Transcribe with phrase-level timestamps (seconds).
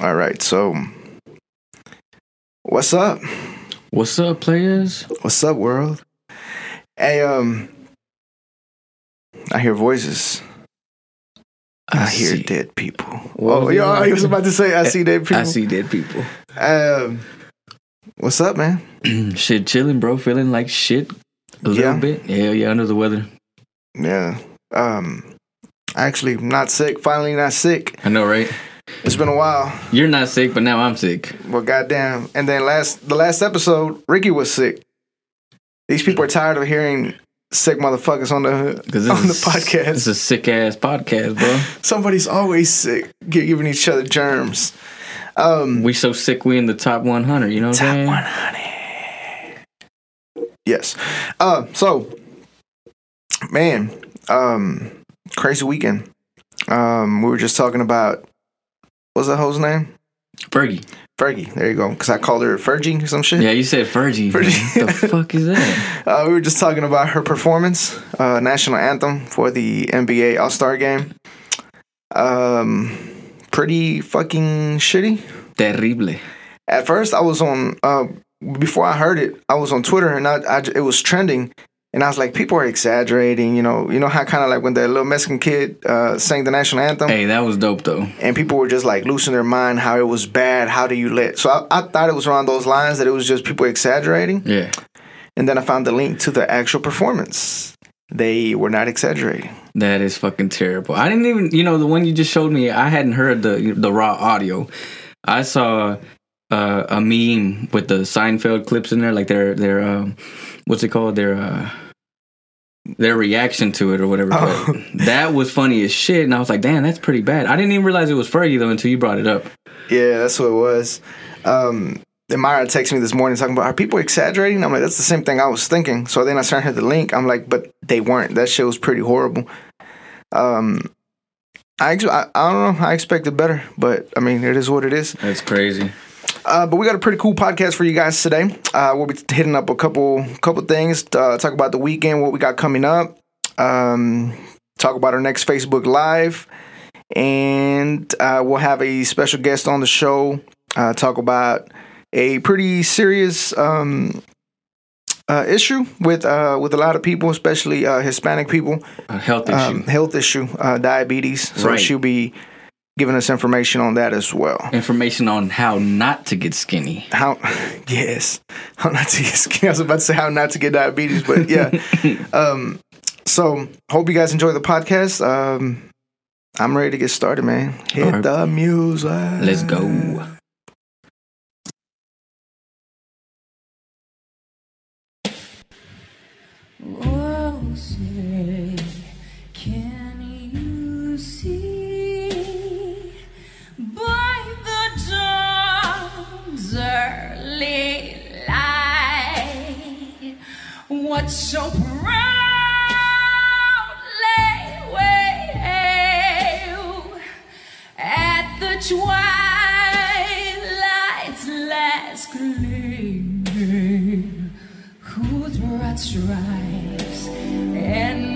[0.00, 0.74] All right, so
[2.62, 3.20] what's up?
[3.90, 5.02] What's up, players?
[5.22, 6.02] What's up, world?
[6.96, 7.68] Hey, um,
[9.52, 10.42] I hear voices.
[11.88, 13.16] I, hear see- dead people.
[13.36, 15.36] What oh, yo, I was about to say I see dead people.
[15.36, 16.24] I see dead people.
[16.56, 17.20] Um,
[18.18, 18.82] what's up, man?
[19.36, 20.16] shit, chilling, bro.
[20.18, 21.10] Feeling like shit
[21.64, 21.98] a little Yeah.
[22.00, 22.24] bit.
[22.26, 23.26] Yeah, yeah, under the weather.
[23.98, 24.38] Yeah.
[24.74, 25.36] Um,
[25.94, 27.00] actually, not sick.
[27.00, 27.98] Finally, not sick.
[28.04, 28.50] I know, right?
[29.04, 29.72] It's been a while.
[29.92, 31.34] You're not sick, but now I'm sick.
[31.48, 32.28] Well, goddamn.
[32.34, 34.82] And then last the last episode, Ricky was sick.
[35.88, 37.14] These people are tired of hearing
[37.52, 38.50] sick motherfuckers on the
[39.10, 39.88] on the podcast.
[39.88, 41.60] It's a sick ass podcast, bro.
[41.82, 44.72] Somebody's always sick, giving each other germs.
[45.36, 47.48] Um, We so sick we in the top 100.
[47.52, 48.06] You know what I'm top saying?
[48.06, 49.56] one honey.
[50.64, 50.96] Yes.
[51.38, 52.10] Uh, so,
[53.50, 53.90] man,
[54.28, 54.90] um,
[55.36, 56.10] crazy weekend.
[56.68, 58.28] Um, we were just talking about
[59.16, 59.94] what's that hoe's name?
[60.50, 60.84] Fergie.
[61.18, 61.52] Fergie.
[61.54, 61.88] There you go.
[61.88, 63.40] Because I called her Fergie or some shit.
[63.40, 64.30] Yeah, you said Fergie.
[64.30, 64.84] Fergie.
[64.84, 66.02] What the fuck is that?
[66.06, 70.50] Uh, we were just talking about her performance, uh, national anthem for the NBA All
[70.50, 71.14] Star Game.
[72.14, 72.96] Um,
[73.50, 75.22] pretty fucking shitty.
[75.56, 76.14] Terrible.
[76.68, 77.78] At first, I was on.
[77.82, 78.08] Uh,
[78.58, 81.54] before I heard it, I was on Twitter and I, I it was trending,
[81.96, 83.56] and I was like, people are exaggerating.
[83.56, 86.44] You know, you know how kind of like when the little Mexican kid uh, sang
[86.44, 88.06] the national anthem, Hey, that was dope though.
[88.20, 90.68] and people were just like losing their mind how it was bad.
[90.68, 91.38] How do you let?
[91.38, 94.42] So I, I thought it was around those lines that it was just people exaggerating.
[94.44, 94.70] Yeah.
[95.38, 97.74] And then I found the link to the actual performance.
[98.12, 99.48] They were not exaggerating.
[99.74, 100.94] That is fucking terrible.
[100.94, 102.68] I didn't even, you know, the one you just showed me.
[102.70, 104.68] I hadn't heard the the raw audio.
[105.24, 105.96] I saw
[106.50, 110.14] uh, a meme with the Seinfeld clips in there, like their their um,
[110.66, 111.16] what's it called?
[111.16, 111.70] Their uh,
[112.98, 114.30] their reaction to it or whatever.
[114.32, 114.82] Oh.
[115.06, 117.46] That was funny as shit, and I was like, damn, that's pretty bad.
[117.46, 119.44] I didn't even realize it was Fergie though until you brought it up.
[119.88, 121.00] Yeah, that's what it was.
[121.44, 124.64] Um, and Myra texted me this morning talking about are people exaggerating?
[124.64, 126.06] I'm like, that's the same thing I was thinking.
[126.08, 127.14] So then I sent her the link.
[127.14, 128.34] I'm like, but they weren't.
[128.34, 129.48] That shit was pretty horrible.
[130.32, 130.80] Um,
[131.80, 132.86] I, ex- I I don't know.
[132.86, 135.12] I expected better, but I mean, it is what it is.
[135.12, 135.92] That's crazy.
[136.46, 138.56] Uh, but we got a pretty cool podcast for you guys today.
[138.72, 141.04] Uh, we'll be hitting up a couple couple things.
[141.14, 143.18] Uh, talk about the weekend, what we got coming up.
[143.58, 144.32] Um,
[144.78, 146.46] talk about our next Facebook Live,
[147.14, 150.40] and uh, we'll have a special guest on the show.
[150.76, 151.68] Uh, talk about
[152.12, 154.22] a pretty serious um,
[155.28, 158.78] uh, issue with uh, with a lot of people, especially uh, Hispanic people.
[159.08, 159.56] A health issue.
[159.58, 161.50] Um, health issue, uh, diabetes.
[161.60, 161.80] So Right.
[161.80, 162.32] she'll be
[162.98, 164.70] giving us information on that as well.
[164.72, 167.06] Information on how not to get skinny.
[167.12, 167.38] how
[167.88, 168.40] yes
[168.76, 169.68] how not to get skinny.
[169.68, 171.70] i was about to say how not to get diabetes but yeah
[172.32, 172.78] um
[173.26, 175.82] so hope you guys enjoy the podcast um
[176.58, 178.22] i'm ready to get started man hit Alright.
[178.22, 180.26] the music Let's go.
[201.16, 202.10] What so proudly
[205.64, 207.20] hailed
[207.96, 209.08] at the twilight's
[211.48, 213.40] last gleaming?
[215.00, 218.35] whose broad stripes and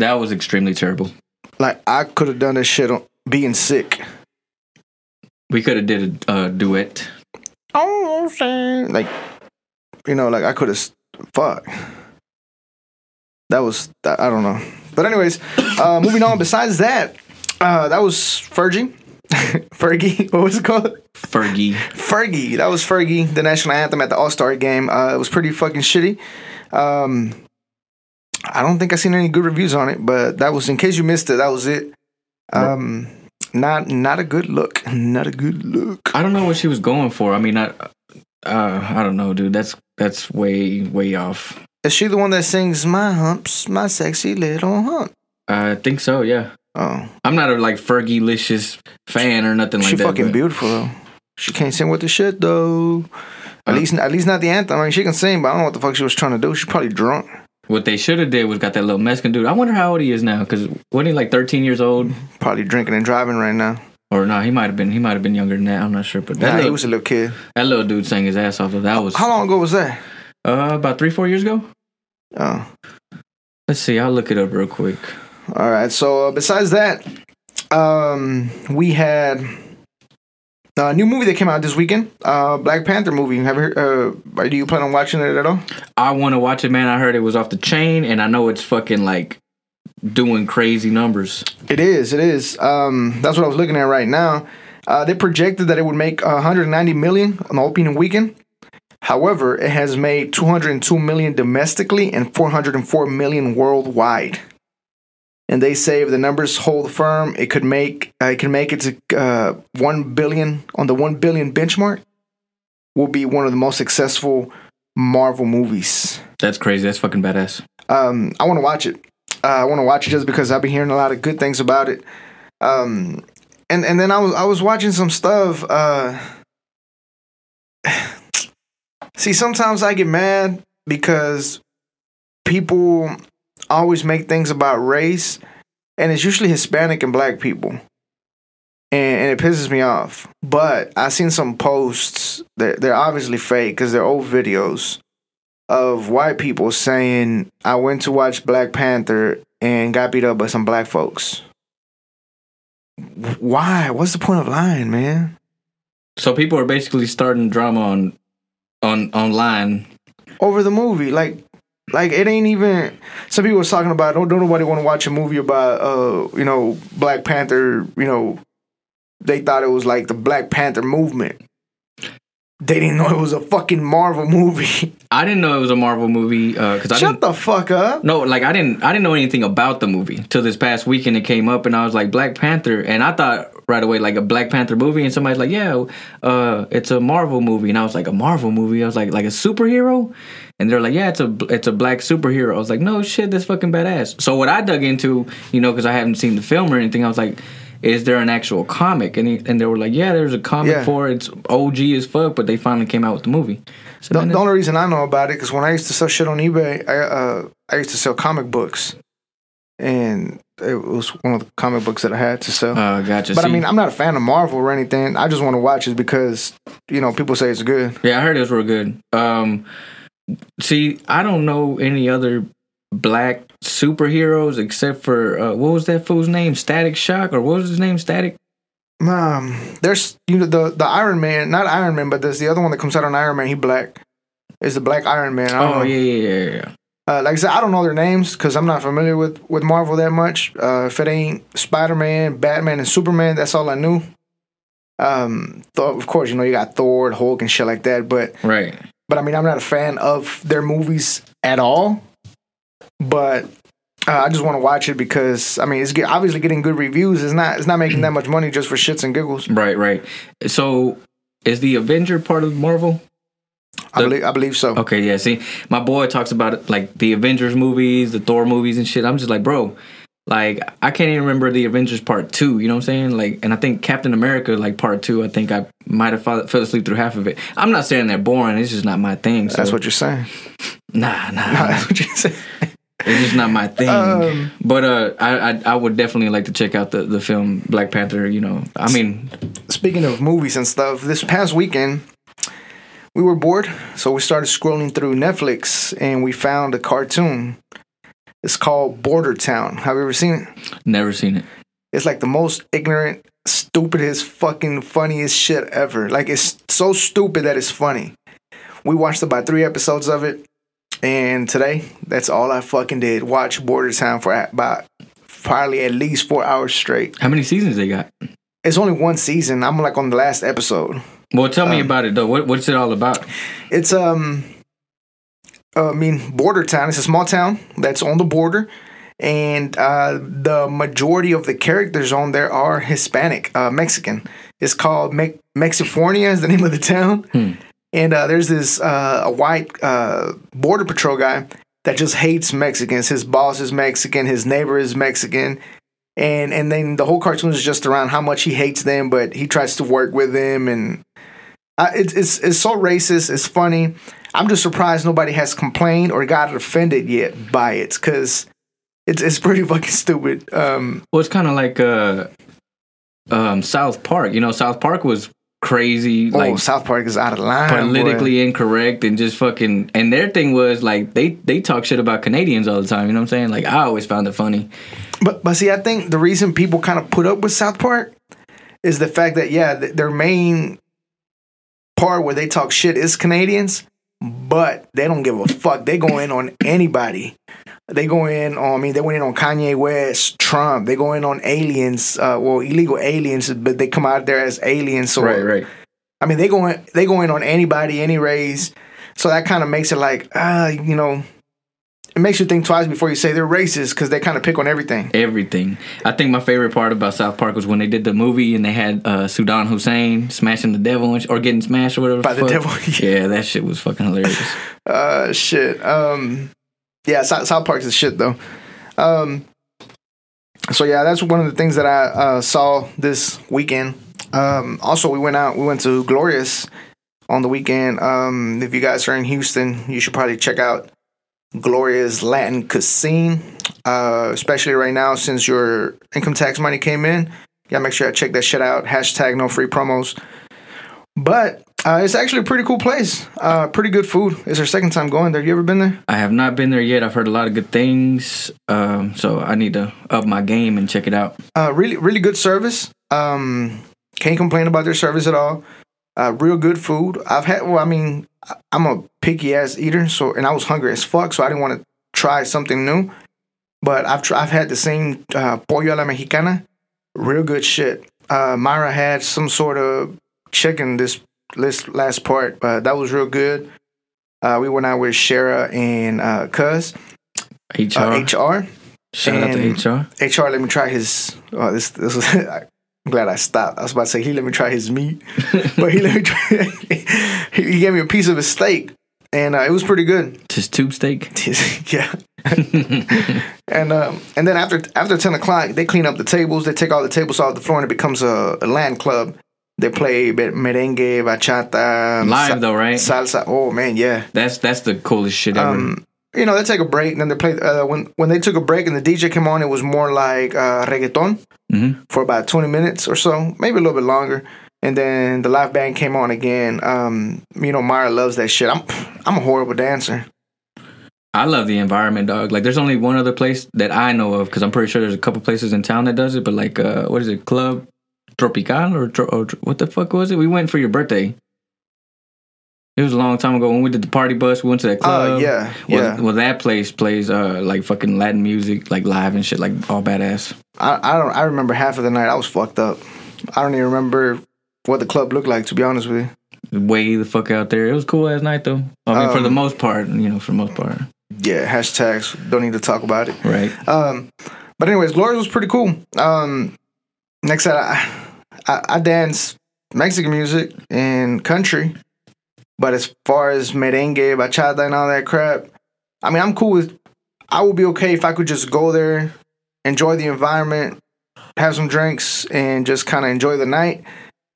[0.00, 1.10] That was extremely terrible.
[1.58, 4.00] Like I could have done this shit on being sick.
[5.50, 7.06] We could have did a uh, duet.
[7.74, 9.06] Oh, I'm saying like,
[10.06, 10.90] you know, like I could have.
[11.34, 11.66] Fuck.
[13.50, 14.58] That was I don't know.
[14.94, 15.38] But anyways,
[15.78, 16.38] uh, moving on.
[16.38, 17.16] Besides that,
[17.60, 18.94] uh, that was Fergie.
[19.74, 20.96] Fergie, what was it called?
[21.12, 21.74] Fergie.
[21.74, 22.56] Fergie.
[22.56, 24.88] That was Fergie, the national anthem at the All Star game.
[24.88, 26.18] Uh, it was pretty fucking shitty.
[26.72, 27.34] Um,
[28.44, 30.96] I don't think I seen any good reviews on it, but that was in case
[30.96, 31.36] you missed it.
[31.36, 31.92] That was it.
[32.52, 33.06] Um,
[33.52, 34.82] not not a good look.
[34.92, 36.00] Not a good look.
[36.14, 37.34] I don't know what she was going for.
[37.34, 37.72] I mean, I,
[38.46, 39.52] uh, I don't know, dude.
[39.52, 41.64] That's that's way way off.
[41.84, 45.12] Is she the one that sings "My Humps, My Sexy Little Hump"?
[45.48, 46.22] I think so.
[46.22, 46.50] Yeah.
[46.76, 48.78] Oh, I'm not a like Fergalicious
[49.08, 50.04] fan or nothing like she that.
[50.04, 50.90] fucking but- beautiful though.
[51.38, 53.04] She can't sing with the shit though.
[53.66, 53.78] At Uh.
[53.78, 54.78] least at least not the anthem.
[54.78, 56.32] I mean, she can sing, but I don't know what the fuck she was trying
[56.32, 56.54] to do.
[56.54, 57.26] She's probably drunk.
[57.70, 59.46] What they should have did was got that little Mexican dude.
[59.46, 60.40] I wonder how old he is now.
[60.40, 62.12] Because wasn't he like 13 years old?
[62.40, 63.80] Probably drinking and driving right now.
[64.10, 64.90] Or no, he might have been.
[64.90, 65.80] He might have been younger than that.
[65.82, 66.20] I'm not sure.
[66.20, 67.32] But that, Nah, he little, was a little kid.
[67.54, 68.72] that little dude sang his ass off.
[68.72, 68.80] Though.
[68.80, 70.00] That was How long ago was that?
[70.44, 71.62] uh, about three, four years ago.
[72.36, 72.72] Oh.
[73.68, 74.00] Let's see.
[74.00, 74.98] I'll look it up real quick.
[75.54, 75.92] All right.
[75.92, 77.06] So uh, besides that,
[77.70, 79.40] um, we had
[80.88, 82.10] a new movie that came out this weekend.
[82.24, 83.38] Uh, Black Panther movie.
[83.38, 83.62] Have you?
[83.62, 83.78] heard-
[84.38, 85.58] Uh, do you plan on watching it at all?
[85.96, 86.88] I want to watch it, man.
[86.88, 89.38] I heard it was off the chain, and I know it's fucking like
[90.12, 91.44] doing crazy numbers.
[91.68, 92.12] It is.
[92.12, 92.58] It is.
[92.58, 94.46] Um, that's what I was looking at right now.
[94.86, 98.34] Uh, they projected that it would make 190 million on the opening weekend.
[99.02, 104.38] However, it has made 202 million domestically and 404 million worldwide.
[105.50, 108.72] And they say if the numbers hold firm, it could make uh, it can make
[108.72, 112.00] it to uh, one billion on the one billion benchmark.
[112.94, 114.52] Will be one of the most successful
[114.96, 116.20] Marvel movies.
[116.38, 116.84] That's crazy.
[116.86, 117.62] That's fucking badass.
[117.88, 119.04] Um, I want to watch it.
[119.42, 121.40] Uh, I want to watch it just because I've been hearing a lot of good
[121.40, 122.04] things about it.
[122.60, 123.24] Um,
[123.68, 125.64] and and then I was I was watching some stuff.
[125.68, 126.16] Uh,
[129.16, 131.60] see, sometimes I get mad because
[132.44, 133.16] people
[133.70, 135.38] always make things about race,
[135.96, 137.80] and it's usually Hispanic and Black people, and,
[138.92, 140.28] and it pisses me off.
[140.42, 144.98] But I seen some posts that they're obviously fake because they're old videos
[145.68, 150.48] of white people saying I went to watch Black Panther and got beat up by
[150.48, 151.42] some black folks.
[153.38, 153.90] Why?
[153.90, 155.38] What's the point of lying, man?
[156.16, 158.18] So people are basically starting drama on
[158.82, 159.86] on online.
[160.40, 161.44] Over the movie, like,
[161.92, 162.98] like it ain't even.
[163.28, 166.36] Some people was talking about don't don't nobody want to watch a movie about uh
[166.36, 167.86] you know Black Panther.
[167.96, 168.38] You know,
[169.20, 171.40] they thought it was like the Black Panther movement.
[172.62, 174.94] They didn't know it was a fucking Marvel movie.
[175.10, 178.04] I didn't know it was a Marvel movie because I Shut the fuck up.
[178.04, 178.82] No, like I didn't.
[178.84, 181.16] I didn't know anything about the movie till this past weekend.
[181.16, 184.16] It came up, and I was like Black Panther, and I thought right away like
[184.16, 185.84] a Black Panther movie, and somebody's like, yeah,
[186.22, 188.82] uh, it's a Marvel movie, and I was like a Marvel movie.
[188.82, 190.12] I was like like a superhero,
[190.60, 192.54] and they're like, yeah, it's a it's a black superhero.
[192.54, 194.20] I was like, no shit, that's fucking badass.
[194.20, 197.04] So what I dug into, you know, because I haven't seen the film or anything,
[197.04, 197.40] I was like.
[197.82, 199.16] Is there an actual comic?
[199.16, 200.84] And he, and they were like, yeah, there's a comic Yeah.
[200.84, 201.14] for it.
[201.14, 203.62] It's OG as fuck, but they finally came out with the movie.
[204.02, 206.06] So The, the only reason I know about it because when I used to sell
[206.06, 208.96] shit on eBay, I uh, I used to sell comic books,
[209.78, 212.76] and it was one of the comic books that I had to sell.
[212.76, 213.34] uh, gotcha.
[213.34, 215.16] but I mean, I'm not a fan of Marvel or anything.
[215.16, 216.52] I just want to watch it because
[216.90, 217.98] you know people say it's good.
[218.02, 219.00] Yeah, I heard it was real good.
[219.14, 219.64] Um,
[220.60, 222.44] see, I don't know any other
[222.92, 226.54] black superheroes except for uh, what was that fool's name?
[226.54, 227.98] Static Shock or what was his name?
[227.98, 228.36] Static.
[229.00, 232.60] Um, there's you know the the Iron Man, not Iron Man, but there's the other
[232.60, 233.46] one that comes out on Iron Man.
[233.46, 234.02] He black.
[234.60, 235.48] Is the Black Iron Man?
[235.50, 235.82] I don't Oh know.
[235.84, 236.72] yeah, yeah, yeah, yeah.
[237.08, 239.62] Uh, like I said, I don't know their names because I'm not familiar with with
[239.62, 240.52] Marvel that much.
[240.60, 244.02] Uh, if it ain't Spider Man, Batman, and Superman, that's all I knew.
[244.98, 248.08] Um, Thor, of course, you know you got Thor, Hulk, and shit like that.
[248.08, 248.78] But Right.
[249.10, 252.02] But I mean, I'm not a fan of their movies at all.
[252.98, 253.44] But
[254.06, 256.76] uh, I just want to watch it because I mean, it's get, obviously getting good
[256.78, 257.22] reviews.
[257.22, 259.48] It's not it's not making that much money just for shits and giggles.
[259.48, 260.04] Right, right.
[260.46, 260.96] So
[261.44, 263.02] is the Avenger part of Marvel?
[263.92, 264.76] I The- believe I believe so.
[264.76, 265.16] Okay, yeah.
[265.16, 269.04] See, my boy talks about it like the Avengers movies, the Thor movies, and shit.
[269.04, 269.76] I'm just like, bro,
[270.26, 272.58] like I can't even remember the Avengers Part Two.
[272.58, 273.16] You know what I'm saying?
[273.16, 276.46] Like, and I think Captain America, like Part Two, I think I might have fall,
[276.46, 277.38] fell asleep through half of it.
[277.56, 278.58] I'm not saying they're boring.
[278.58, 279.48] It's just not my thing.
[279.50, 279.56] So.
[279.56, 280.26] That's what you're saying.
[280.92, 281.66] Nah, nah.
[281.66, 282.36] That's what you're saying.
[283.06, 283.88] It's just not my thing.
[283.88, 287.60] Um, but uh, I, I I would definitely like to check out the, the film
[287.68, 288.26] Black Panther.
[288.26, 289.30] You know, I mean,
[289.70, 292.02] Speaking of movies and stuff, this past weekend,
[293.14, 297.56] we were bored, so we started scrolling through Netflix and we found a cartoon.
[298.42, 299.76] It's called Border Town.
[299.78, 300.48] Have you ever seen it?
[300.86, 301.44] Never seen it.
[301.92, 306.08] It's like the most ignorant, stupidest, fucking funniest shit ever.
[306.08, 308.14] Like it's so stupid that it's funny.
[308.84, 310.44] We watched about three episodes of it,
[311.02, 313.24] and today that's all I fucking did.
[313.24, 314.84] Watch Border Town for about
[315.28, 317.18] probably at least four hours straight.
[317.18, 318.08] How many seasons they got?
[318.64, 319.62] It's only one season.
[319.64, 321.02] I'm like on the last episode.
[321.34, 322.26] Well, tell Um, me about it though.
[322.26, 323.24] What, what's it all about?
[323.70, 324.44] It's um,
[325.76, 326.88] I mean, border town.
[326.88, 328.68] It's a small town that's on the border,
[329.18, 334.26] and uh, the majority of the characters on there are Hispanic, uh, Mexican.
[334.60, 337.24] It's called Me- Mexifornia is the name of the town,
[337.92, 341.46] and uh, there's this uh, a white uh, border patrol guy
[341.84, 343.08] that just hates Mexicans.
[343.08, 344.26] His boss is Mexican.
[344.26, 345.58] His neighbor is Mexican.
[346.16, 349.32] And and then the whole cartoon is just around how much he hates them, but
[349.34, 351.02] he tries to work with them, and
[351.78, 353.30] uh, it's it's it's so racist.
[353.30, 353.94] It's funny.
[354.34, 358.46] I'm just surprised nobody has complained or got offended yet by it because
[359.06, 360.52] it's it's pretty fucking stupid.
[360.52, 362.28] Um, Well, it's kind of like uh,
[363.30, 364.32] um, South Park.
[364.32, 365.30] You know, South Park was
[365.62, 367.68] crazy, oh, like South Park is out of line.
[367.68, 368.00] boy.
[368.00, 369.90] politically incorrect, and just fucking.
[369.94, 373.06] And their thing was like they they talk shit about Canadians all the time.
[373.08, 373.48] You know what I'm saying?
[373.50, 374.70] Like I always found it funny.
[375.22, 378.14] But but see, I think the reason people kind of put up with South Park
[378.82, 380.78] is the fact that yeah, th- their main
[381.96, 383.84] part where they talk shit is Canadians,
[384.20, 385.86] but they don't give a fuck.
[385.86, 387.36] They go in on anybody.
[387.88, 388.78] They go in on.
[388.80, 390.86] I mean, they went in on Kanye West, Trump.
[390.86, 392.18] They go in on aliens.
[392.18, 395.12] Uh, well, illegal aliens, but they come out there as aliens.
[395.12, 395.66] So right.
[396.20, 398.72] I mean, they go in, they go in on anybody, any race.
[399.16, 401.22] So that kind of makes it like, ah, you know,
[402.16, 404.58] it makes you think twice before you say they're racist because they kind of pick
[404.58, 405.10] on everything.
[405.14, 405.78] Everything.
[406.04, 408.64] I think my favorite part about South Park was when they did the movie and
[408.64, 412.22] they had uh, Saddam Hussein smashing the devil or getting smashed or whatever.
[412.22, 412.50] By the fuck.
[412.50, 414.38] devil, Yeah, that shit was fucking hilarious.
[414.86, 415.80] Uh, shit.
[415.84, 416.50] Um,
[417.06, 418.34] yeah, South, South Park's the shit though.
[418.96, 419.44] Um,
[420.72, 423.94] so yeah, that's one of the things that I uh, saw this weekend.
[424.32, 425.56] Um, also, we went out.
[425.56, 426.66] We went to Glorious
[427.28, 428.00] on the weekend.
[428.00, 430.90] Um, if you guys are in Houston, you should probably check out
[431.58, 433.42] Glorious Latin Cuisine,
[433.84, 437.30] uh, especially right now since your income tax money came in.
[437.68, 438.84] Yeah, make sure I check that shit out.
[438.84, 440.18] Hashtag no free promos.
[441.16, 443.26] But uh, it's actually a pretty cool place.
[443.40, 444.36] Uh, pretty good food.
[444.46, 445.42] It's our second time going there.
[445.42, 446.02] You ever been there?
[446.08, 447.02] I have not been there yet.
[447.02, 450.78] I've heard a lot of good things, um, so I need to up my game
[450.78, 451.36] and check it out.
[451.56, 452.90] Uh, really, really good service.
[453.10, 453.82] Um,
[454.16, 455.64] can't complain about their service at all.
[456.16, 457.18] Uh, real good food.
[457.26, 457.62] I've had.
[457.62, 458.26] Well, I mean,
[458.72, 461.60] I'm a picky ass eater, so and I was hungry as fuck, so I didn't
[461.60, 463.10] want to try something new.
[463.82, 466.64] But I've tr- I've had the same uh, pollo a la mexicana.
[467.14, 468.04] Real good shit.
[468.28, 470.16] Uh, Myra had some sort of
[470.52, 471.20] chicken this
[471.56, 473.70] this last part, but that was real good.
[474.42, 476.94] Uh, we went out with Shara and uh, Cuz
[477.78, 477.98] HR.
[477.98, 478.66] uh, HR.
[479.12, 480.08] Shout out to HR.
[480.20, 481.36] HR let me try his.
[481.52, 482.26] Oh, this this was.
[483.06, 483.78] I'm glad I stopped.
[483.78, 485.22] I was about to say he let me try his meat,
[485.76, 486.64] but he let me try.
[487.52, 488.92] he gave me a piece of his steak,
[489.32, 490.40] and uh, it was pretty good.
[490.48, 491.30] Just tube steak.
[491.92, 492.12] yeah.
[493.68, 496.66] and um, and then after after ten o'clock, they clean up the tables.
[496.66, 499.36] They take all the tables off the floor, and it becomes a, a land club.
[499.78, 502.96] They play merengue, bachata, Live though, right?
[502.96, 503.44] salsa.
[503.46, 504.26] Oh man, yeah.
[504.34, 505.68] That's that's the coolest shit ever.
[505.70, 506.06] Um,
[506.36, 507.58] you know, they take a break, and then they play.
[507.58, 510.12] Uh, when when they took a break and the DJ came on, it was more
[510.12, 511.38] like uh, reggaeton
[511.72, 511.96] Mhm.
[512.10, 514.42] for about twenty minutes or so, maybe a little bit longer.
[514.82, 516.80] And then the live band came on again.
[516.82, 518.70] Um, you know, Mara loves that shit.
[518.70, 518.82] I'm
[519.26, 520.24] I'm a horrible dancer.
[521.32, 522.50] I love the environment, dog.
[522.50, 525.14] Like, there's only one other place that I know of because I'm pretty sure there's
[525.14, 526.42] a couple places in town that does it.
[526.42, 527.86] But like, uh, what is it, Club
[528.36, 530.36] Tropical or, or what the fuck was it?
[530.38, 531.34] We went for your birthday.
[533.00, 534.62] It was a long time ago when we did the party bus.
[534.62, 535.40] We went to that Oh club.
[535.40, 536.20] yeah, Well, yeah.
[536.20, 540.02] well, that place plays uh like fucking Latin music, like live and shit, like all
[540.02, 540.52] badass.
[540.78, 541.30] I I don't.
[541.34, 542.28] I remember half of the night.
[542.28, 542.98] I was fucked up.
[543.56, 544.38] I don't even remember
[544.84, 545.66] what the club looked like.
[545.66, 546.28] To be honest with
[546.72, 546.78] you.
[546.78, 547.88] Way the fuck out there.
[547.88, 548.82] It was cool as night though.
[549.06, 550.98] I mean, for the Um, most part, you know, for the most part,
[551.42, 551.66] Yeah.
[551.66, 552.36] Hashtags.
[552.50, 553.34] Don't need to talk about it.
[553.44, 553.72] right?
[553.88, 554.28] Um,
[554.78, 555.94] but anyways, Glorious was pretty cool.
[556.18, 556.74] Um,
[557.42, 558.06] next I,
[558.68, 559.56] I I dance
[559.94, 561.94] Mexican music and country,
[562.80, 565.66] but as far as merengue, bachata, and all that crap,
[566.22, 566.98] I mean, I'm cool with.
[567.48, 569.32] I would be okay if I could just go there,
[569.84, 570.98] enjoy the environment,
[571.56, 574.02] have some drinks, and just kind of enjoy the night.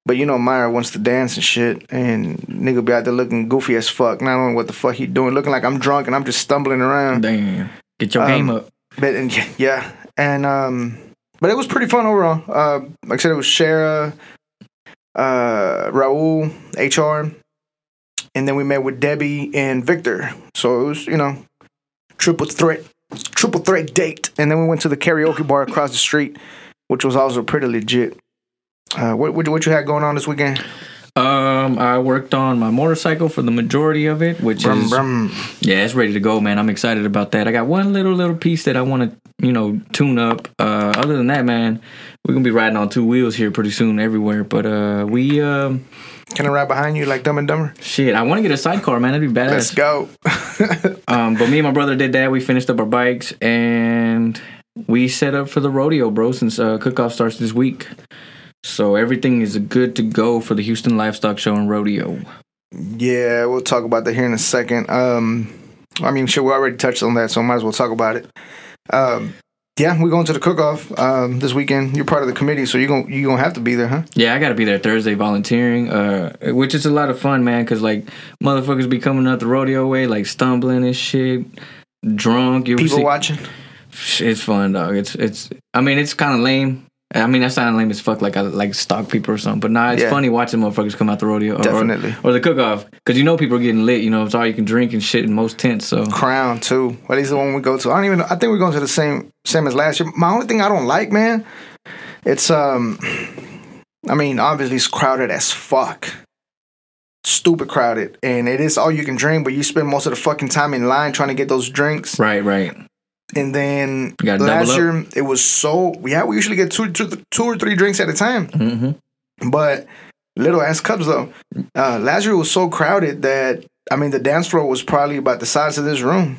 [0.06, 3.48] But you know, Myra wants to dance and shit, and nigga be out there looking
[3.48, 4.20] goofy as fuck.
[4.20, 6.80] Not knowing what the fuck he doing, looking like I'm drunk and I'm just stumbling
[6.80, 7.22] around.
[7.22, 8.68] Damn, get your Um, game up.
[8.98, 10.98] But and yeah, and um,
[11.40, 12.42] but it was pretty fun overall.
[12.48, 14.12] Uh, like I said, it was Shara,
[15.14, 17.34] uh, Raul, HR,
[18.34, 20.30] and then we met with Debbie and Victor.
[20.54, 21.36] So it was you know
[22.18, 22.80] triple threat,
[23.34, 26.36] triple threat date, and then we went to the karaoke bar across the street,
[26.88, 28.18] which was also pretty legit.
[28.96, 30.64] Uh, what, what what you had going on this weekend?
[31.16, 35.32] Um, I worked on my motorcycle for the majority of it, which Brum, is brum.
[35.60, 36.58] yeah, it's ready to go, man.
[36.58, 37.46] I'm excited about that.
[37.46, 40.48] I got one little little piece that I want to you know tune up.
[40.58, 41.80] Uh, other than that, man,
[42.26, 44.42] we're gonna be riding on two wheels here pretty soon everywhere.
[44.42, 45.84] But uh, we um,
[46.30, 47.74] Can I ride behind you like Dumb and Dumber?
[47.80, 49.12] shit, I want to get a sidecar, man.
[49.12, 49.50] That'd be badass.
[49.50, 50.08] Let's go.
[51.08, 52.30] Um, but me and my brother did that.
[52.30, 54.40] We finished up our bikes and
[54.88, 56.32] we set up for the rodeo, bro.
[56.32, 57.88] Since uh, cook-off starts this week,
[58.62, 62.18] so everything is good to go for the Houston Livestock Show and Rodeo.
[62.72, 64.88] yeah, we'll talk about that here in a second.
[64.90, 65.52] Um,
[66.00, 68.16] I mean, sure, we already touched on that, so I might as well talk about
[68.16, 68.26] it.
[68.90, 69.34] Um,
[69.76, 71.96] yeah, we're going to the cook-off um, this weekend.
[71.96, 74.02] You're part of the committee, so you're gonna you gonna have to be there, huh?
[74.14, 77.42] Yeah, I got to be there Thursday volunteering, uh, which is a lot of fun,
[77.42, 77.66] man.
[77.66, 78.06] Cause like
[78.42, 81.44] motherfuckers be coming out the rodeo way, like stumbling and shit,
[82.14, 82.68] drunk.
[82.68, 83.38] You People see- watching.
[84.20, 84.96] It's fun, dog.
[84.96, 85.50] It's it's.
[85.72, 86.86] I mean, it's kind of lame.
[87.22, 89.60] I mean, that sounded lame as fuck, like I like stalk people or something.
[89.60, 90.10] But nah, it's Yeah.
[90.10, 92.14] funny watching motherfuckers come out the rodeo, or, Definitely.
[92.24, 94.02] or, the cook off, because you know people are getting lit.
[94.02, 95.86] You know, it's all you can drink and shit in most tents.
[95.86, 96.96] So Crown too.
[97.08, 97.90] Well, he's the one we go to.
[97.92, 98.18] I don't even.
[98.18, 98.26] know.
[98.28, 100.10] I think we're going to the same same as last year.
[100.16, 101.44] My only thing I don't like, man,
[102.24, 102.98] it's um.
[104.08, 106.08] I mean, obviously it's crowded as fuck.
[107.26, 110.16] Stupid crowded, and it is all you can drink, but you spend most of the
[110.16, 112.18] fucking time in line trying to get those drinks.
[112.18, 112.76] right, right.
[113.34, 114.14] And then
[114.46, 118.00] last year it was so yeah, we usually get two, two, two or three drinks
[118.00, 118.90] at a time, hmm
[119.50, 119.86] but
[120.36, 121.32] little ass cups though.
[121.74, 125.16] Uh, last year it was so crowded that I mean the dance floor was probably
[125.16, 126.38] about the size of this room,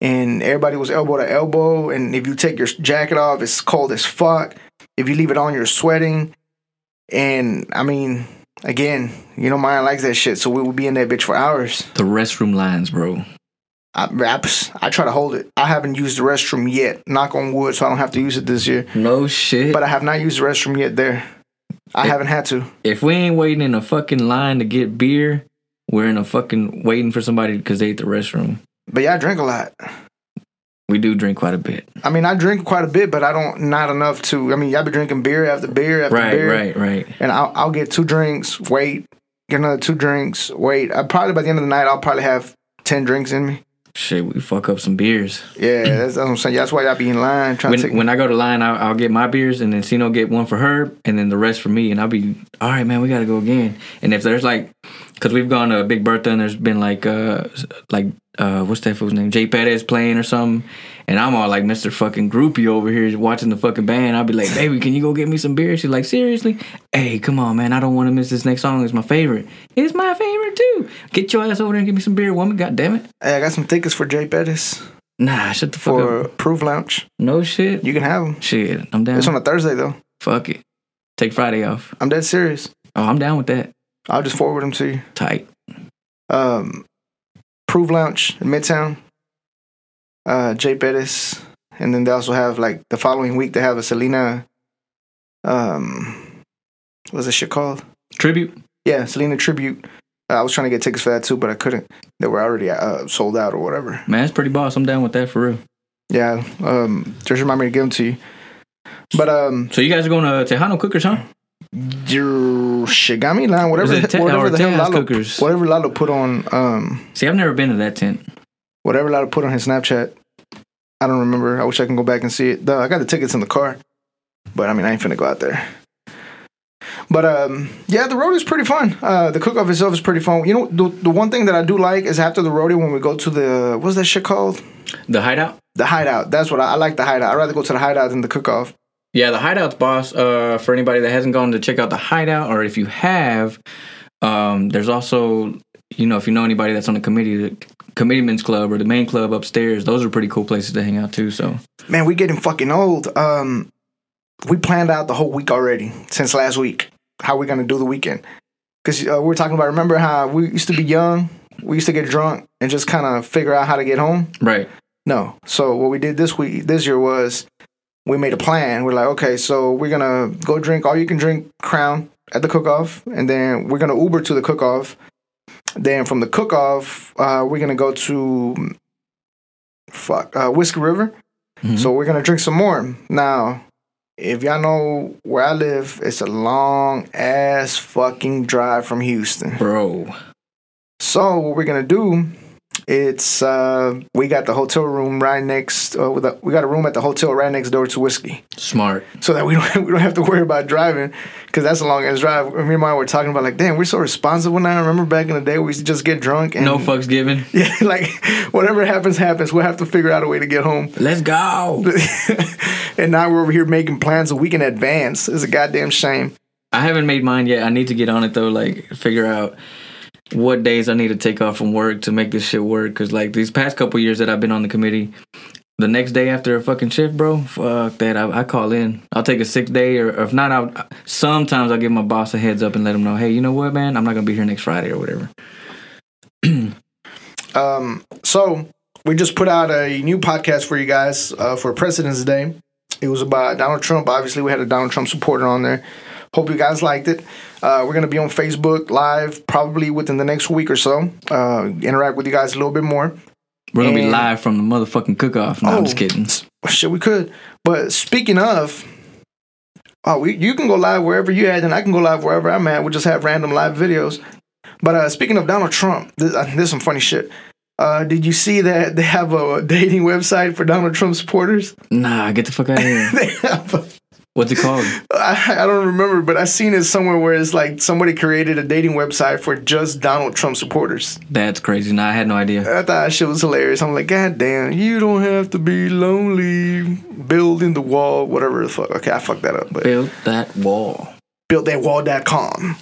[0.00, 1.90] and everybody was elbow to elbow.
[1.90, 4.54] And if you take your jacket off, it's cold as fuck.
[4.96, 6.34] If you leave it on, you're sweating.
[7.10, 8.26] And I mean,
[8.64, 11.34] again, you know, Myra likes that shit, so we would be in that bitch for
[11.36, 11.82] hours.
[11.94, 13.24] The restroom lines, bro.
[13.94, 14.40] I, I,
[14.86, 15.48] I try to hold it.
[15.56, 17.02] I haven't used the restroom yet.
[17.06, 18.86] Knock on wood, so I don't have to use it this year.
[18.94, 19.72] No shit.
[19.72, 20.94] But I have not used the restroom yet.
[20.96, 21.24] There,
[21.94, 22.64] I haven't had to.
[22.84, 25.44] if we ain't waiting in a fucking line to get beer,
[25.90, 28.58] we're in a fucking waiting for somebody because they ate the restroom.
[28.92, 29.72] But yeah, I drink a lot.
[30.88, 31.86] We do drink quite a bit.
[32.02, 34.52] I mean, I drink quite a bit, but I don't not enough to.
[34.52, 37.06] I mean, I'll be drinking beer after beer after Right, beer, right, right.
[37.20, 39.04] and I'll, I'll get two drinks, wait,
[39.50, 40.90] get another two drinks, wait.
[40.94, 43.62] I probably by the end of the night, I'll probably have ten drinks in me.
[43.98, 45.42] Shit, we fuck up some beers.
[45.58, 46.54] Yeah, that's, that's what I'm saying.
[46.54, 47.96] That's why I be in line trying When, to take.
[47.96, 50.46] when I go to line, I'll, I'll get my beers, and then Sino get one
[50.46, 51.90] for her, and then the rest for me.
[51.90, 53.76] And I'll be, all right, man, we got to go again.
[54.00, 54.70] And if there's like,
[55.14, 57.48] because we've gone to Big Bertha, and there's been like, uh,
[57.90, 58.06] like,
[58.38, 59.32] uh, what's that fool's name?
[59.32, 60.68] Jay Pettis playing or something.
[61.08, 61.90] And I'm all like Mr.
[61.90, 64.14] fucking groupie over here watching the fucking band.
[64.14, 65.74] I'll be like, baby, can you go get me some beer?
[65.78, 66.58] She's like, seriously?
[66.92, 67.72] Hey, come on, man.
[67.72, 68.84] I don't want to miss this next song.
[68.84, 69.46] It's my favorite.
[69.74, 70.90] It's my favorite too.
[71.12, 72.58] Get your ass over there and give me some beer, woman.
[72.58, 73.06] God damn it.
[73.22, 74.86] hey, I got some tickets for Jay Pettis
[75.18, 76.36] Nah, shut the fuck for up.
[76.38, 77.08] Proof Lounge.
[77.18, 77.82] No shit.
[77.84, 78.40] You can have them.
[78.40, 79.18] Shit, I'm down.
[79.18, 79.96] It's on a Thursday though.
[80.20, 80.60] Fuck it.
[81.16, 81.94] Take Friday off.
[82.00, 82.68] I'm dead serious.
[82.94, 83.70] Oh, I'm down with that.
[84.08, 85.02] I'll just forward them to you.
[85.14, 85.48] Tight.
[86.30, 86.84] um,
[87.66, 88.96] Proof Lounge in Midtown,
[90.28, 91.40] uh, Jay Bettis,
[91.78, 94.44] and then they also have like the following week they have a Selena,
[95.44, 96.42] um,
[97.10, 97.82] what's that shit called?
[98.14, 98.56] Tribute.
[98.84, 99.84] Yeah, Selena tribute.
[100.30, 101.86] Uh, I was trying to get tickets for that too, but I couldn't.
[102.20, 103.92] They were already uh, sold out or whatever.
[104.06, 104.76] Man, that's pretty boss.
[104.76, 105.58] I'm down with that for real.
[106.10, 108.16] Yeah, um, just remind me to give them to you.
[109.16, 111.18] But um, So you guys are going to Tejano Cookers, huh?
[112.06, 115.38] your Shigami line, whatever, te- whatever the hell Lalo, Cookers?
[115.38, 118.26] whatever Lalo put on, um, See, I've never been to that tent.
[118.84, 120.14] whatever Lalo put on his Snapchat.
[121.00, 121.60] I don't remember.
[121.60, 122.64] I wish I can go back and see it.
[122.64, 123.76] Duh, I got the tickets in the car,
[124.54, 125.66] but I mean, I ain't finna go out there.
[127.10, 128.96] But um, yeah, the road is pretty fun.
[129.00, 130.44] Uh, the cook off itself is pretty fun.
[130.46, 132.92] You know, the, the one thing that I do like is after the rodeo when
[132.92, 134.62] we go to the what's that shit called?
[135.08, 135.58] The Hideout.
[135.74, 136.30] The hideout.
[136.30, 136.96] That's what I, I like.
[136.96, 137.32] The hideout.
[137.32, 138.74] I'd rather go to the hideout than the cook off.
[139.14, 140.12] Yeah, the Hideout's boss.
[140.14, 143.58] Uh, for anybody that hasn't gone to check out the Hideout, or if you have,
[144.20, 145.58] um, there's also,
[145.96, 147.56] you know, if you know anybody that's on the committee,
[147.98, 149.84] the committeeman's club or the main club upstairs.
[149.84, 151.30] Those are pretty cool places to hang out too.
[151.30, 151.58] So
[151.88, 153.08] Man, we getting fucking old.
[153.16, 153.70] Um,
[154.48, 156.90] we planned out the whole week already since last week.
[157.20, 158.24] How we gonna do the weekend?
[158.84, 159.66] Because uh, we're talking about.
[159.66, 161.28] Remember how we used to be young?
[161.62, 164.30] We used to get drunk and just kind of figure out how to get home.
[164.40, 164.68] right.
[165.04, 165.36] No.
[165.46, 167.46] So what we did this week, this year was
[168.04, 168.84] we made a plan.
[168.84, 172.48] We're like, okay, so we're gonna go drink all you can drink Crown at the
[172.48, 174.96] cook-off, and then we're gonna Uber to the cook-off.
[175.74, 178.74] Then from the cook-off, uh, we're gonna go to
[179.90, 181.12] fuck uh, Whiskey River.
[181.62, 181.78] Mhm.
[181.78, 182.94] So we're gonna drink some more.
[183.08, 183.62] Now,
[184.16, 189.56] if y'all know where I live, it's a long ass fucking drive from Houston.
[189.56, 190.06] Bro,
[191.00, 192.26] So what we're gonna do?
[192.88, 195.94] It's uh, we got the hotel room right next.
[195.94, 198.42] Uh, with a, we got a room at the hotel right next door to whiskey,
[198.56, 199.04] Smart.
[199.20, 201.12] so that we don't we don't have to worry about driving
[201.44, 202.50] because that's a long ass drive.
[202.54, 204.80] Me and mine were talking about like, damn, we're so responsible now.
[204.80, 207.44] Remember back in the day, we used to just get drunk and No fucks given.
[207.52, 208.08] Yeah, like
[208.52, 209.52] whatever happens, happens.
[209.52, 210.90] We'll have to figure out a way to get home.
[210.96, 211.84] Let's go.
[212.96, 215.28] and now we're over here making plans a week in advance.
[215.28, 216.36] It's a goddamn shame.
[216.72, 217.64] I haven't made mine yet.
[217.64, 218.48] I need to get on it though.
[218.48, 219.58] Like figure out
[220.32, 222.94] what days I need to take off from work to make this shit work.
[222.94, 225.12] Cause like these past couple years that I've been on the committee,
[225.78, 228.16] the next day after a fucking shift, bro, fuck that.
[228.16, 229.02] I, I call in.
[229.12, 232.34] I'll take a sick day, or, or if not, I'll sometimes I'll give my boss
[232.34, 234.26] a heads up and let him know, hey, you know what, man, I'm not gonna
[234.26, 235.30] be here next Friday or whatever.
[237.54, 238.68] Um, so
[239.04, 242.54] we just put out a new podcast for you guys uh, for President's Day.
[243.00, 244.08] It was about Donald Trump.
[244.08, 245.84] Obviously, we had a Donald Trump supporter on there.
[246.34, 247.24] Hope you guys liked it.
[247.62, 251.10] Uh, we're gonna be on Facebook Live probably within the next week or so.
[251.30, 253.14] Uh, interact with you guys a little bit more.
[253.74, 255.62] We're gonna be live from the motherfucking cook off.
[255.62, 255.98] No, I'm just Oh.
[255.98, 256.26] kidding.
[256.68, 257.32] Shit, we could.
[257.64, 258.84] But speaking of,
[260.04, 262.50] oh, we, you can go live wherever you at, and I can go live wherever
[262.50, 262.82] I'm at.
[262.82, 264.22] We'll just have random live videos.
[264.82, 267.30] But uh, speaking of Donald Trump, this, uh, there's some funny shit.
[267.78, 271.74] Uh, did you see that they have a dating website for Donald Trump supporters?
[271.90, 273.10] Nah, get the fuck out of here.
[273.14, 273.74] They have.
[273.74, 273.88] A,
[274.38, 274.84] What's it called?
[275.12, 278.62] I, I don't remember, but I seen it somewhere where it's like somebody created a
[278.62, 281.18] dating website for just Donald Trump supporters.
[281.28, 281.92] That's crazy.
[281.92, 282.60] Nah, I had no idea.
[282.60, 283.82] I thought that shit was hilarious.
[283.82, 286.84] I'm like, God damn, you don't have to be lonely.
[287.26, 288.92] Building the wall, whatever the fuck.
[288.92, 291.08] Okay, I fucked that up, but Build that wall.
[291.50, 292.76] buildthatwall.com.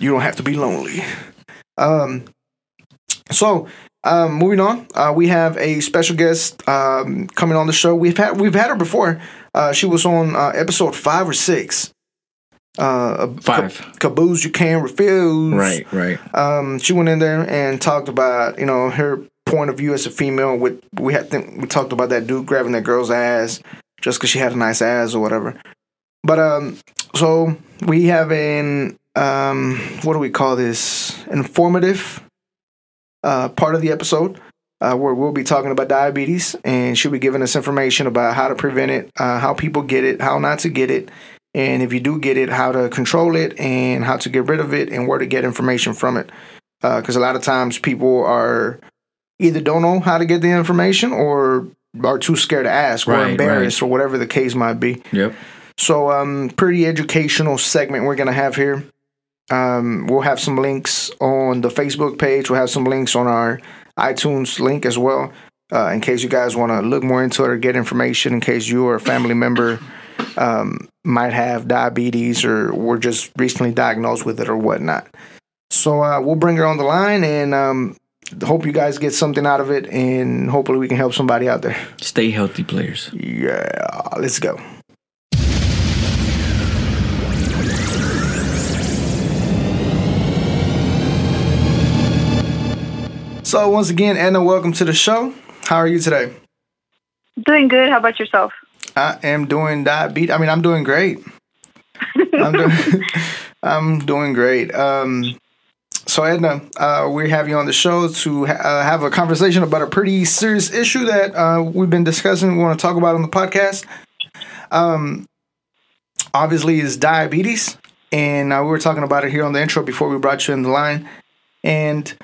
[0.00, 1.04] You don't have to be lonely.
[1.76, 2.24] Um,
[3.30, 3.68] so
[4.02, 7.94] um, moving on, uh, we have a special guest um, coming on the show.
[7.94, 9.20] We've had we've had her before.
[9.54, 11.92] Uh, she was on uh, episode five or six.
[12.78, 13.76] Uh, Five.
[13.76, 15.52] Ca- caboose you can't refuse.
[15.52, 16.34] Right, right.
[16.34, 20.06] Um, she went in there and talked about you know her point of view as
[20.06, 20.56] a female.
[20.56, 23.60] With we had think we talked about that dude grabbing that girl's ass
[24.00, 25.60] just because she had a nice ass or whatever.
[26.22, 26.78] But um,
[27.16, 27.56] so
[27.86, 31.18] we have an um, what do we call this?
[31.26, 32.22] Informative
[33.24, 34.40] uh, part of the episode
[34.80, 38.48] uh, where we'll be talking about diabetes, and she'll be giving us information about how
[38.48, 41.10] to prevent it, uh, how people get it, how not to get it,
[41.54, 44.60] and if you do get it, how to control it, and how to get rid
[44.60, 46.30] of it, and where to get information from it.
[46.80, 48.78] Because a lot of times people are
[49.40, 51.66] either don't know how to get the information or
[52.04, 55.02] are too scared to ask or Right, embarrassed or whatever the case might be.
[55.12, 55.34] Yep.
[55.76, 58.84] So, um, pretty educational segment we're gonna have here.
[59.50, 62.50] Um, we'll have some links on the Facebook page.
[62.50, 63.60] We'll have some links on our
[63.98, 65.32] iTunes link as well,
[65.72, 68.34] uh, in case you guys want to look more into it or get information.
[68.34, 69.80] In case you or a family member
[70.36, 75.06] um, might have diabetes or were just recently diagnosed with it or whatnot.
[75.70, 77.96] So uh, we'll bring her on the line and um,
[78.42, 81.62] hope you guys get something out of it, and hopefully we can help somebody out
[81.62, 81.76] there.
[82.00, 83.10] Stay healthy, players.
[83.12, 84.60] Yeah, let's go.
[93.48, 95.32] So once again, Edna, welcome to the show.
[95.62, 96.34] How are you today?
[97.46, 97.88] Doing good.
[97.88, 98.52] How about yourself?
[98.94, 100.28] I am doing diabetes.
[100.28, 101.20] I mean, I'm doing great.
[102.34, 103.04] I'm doing,
[103.62, 104.74] I'm doing great.
[104.74, 105.38] Um,
[106.06, 109.62] so Edna, uh, we have you on the show to ha- uh, have a conversation
[109.62, 112.58] about a pretty serious issue that uh, we've been discussing.
[112.58, 113.86] We want to talk about on the podcast.
[114.70, 115.26] Um,
[116.34, 117.78] obviously, is diabetes,
[118.12, 120.52] and uh, we were talking about it here on the intro before we brought you
[120.52, 121.08] in the line.
[121.64, 122.14] And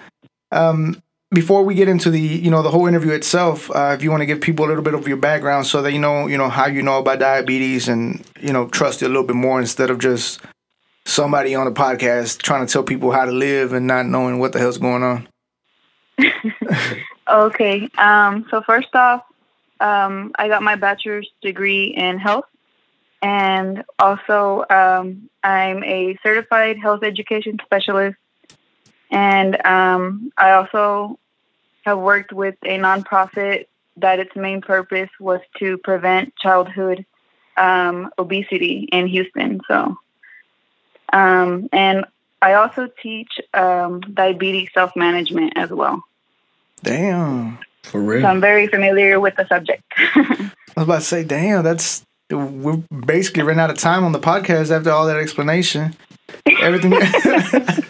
[0.52, 4.10] um, before we get into the you know the whole interview itself, uh, if you
[4.10, 6.38] want to give people a little bit of your background so that you know you
[6.38, 9.60] know how you know about diabetes and you know trust it a little bit more
[9.60, 10.40] instead of just
[11.06, 14.52] somebody on a podcast trying to tell people how to live and not knowing what
[14.52, 15.28] the hell's going on.
[17.28, 17.88] Okay.
[17.96, 19.22] Um, so first off,
[19.80, 22.44] um, I got my bachelor's degree in health,
[23.22, 28.16] and also um, I'm a certified health education specialist,
[29.14, 31.18] and um, I also
[31.84, 33.66] have worked with a nonprofit
[33.98, 37.06] that its main purpose was to prevent childhood
[37.56, 39.60] um, obesity in Houston.
[39.68, 39.96] So,
[41.12, 42.04] um, and
[42.42, 46.02] I also teach um, diabetes self management as well.
[46.82, 48.26] Damn, For So real.
[48.26, 49.84] I'm very familiar with the subject.
[49.96, 54.18] I was about to say, damn, that's we're basically ran out of time on the
[54.18, 55.94] podcast after all that explanation.
[56.60, 56.94] Everything.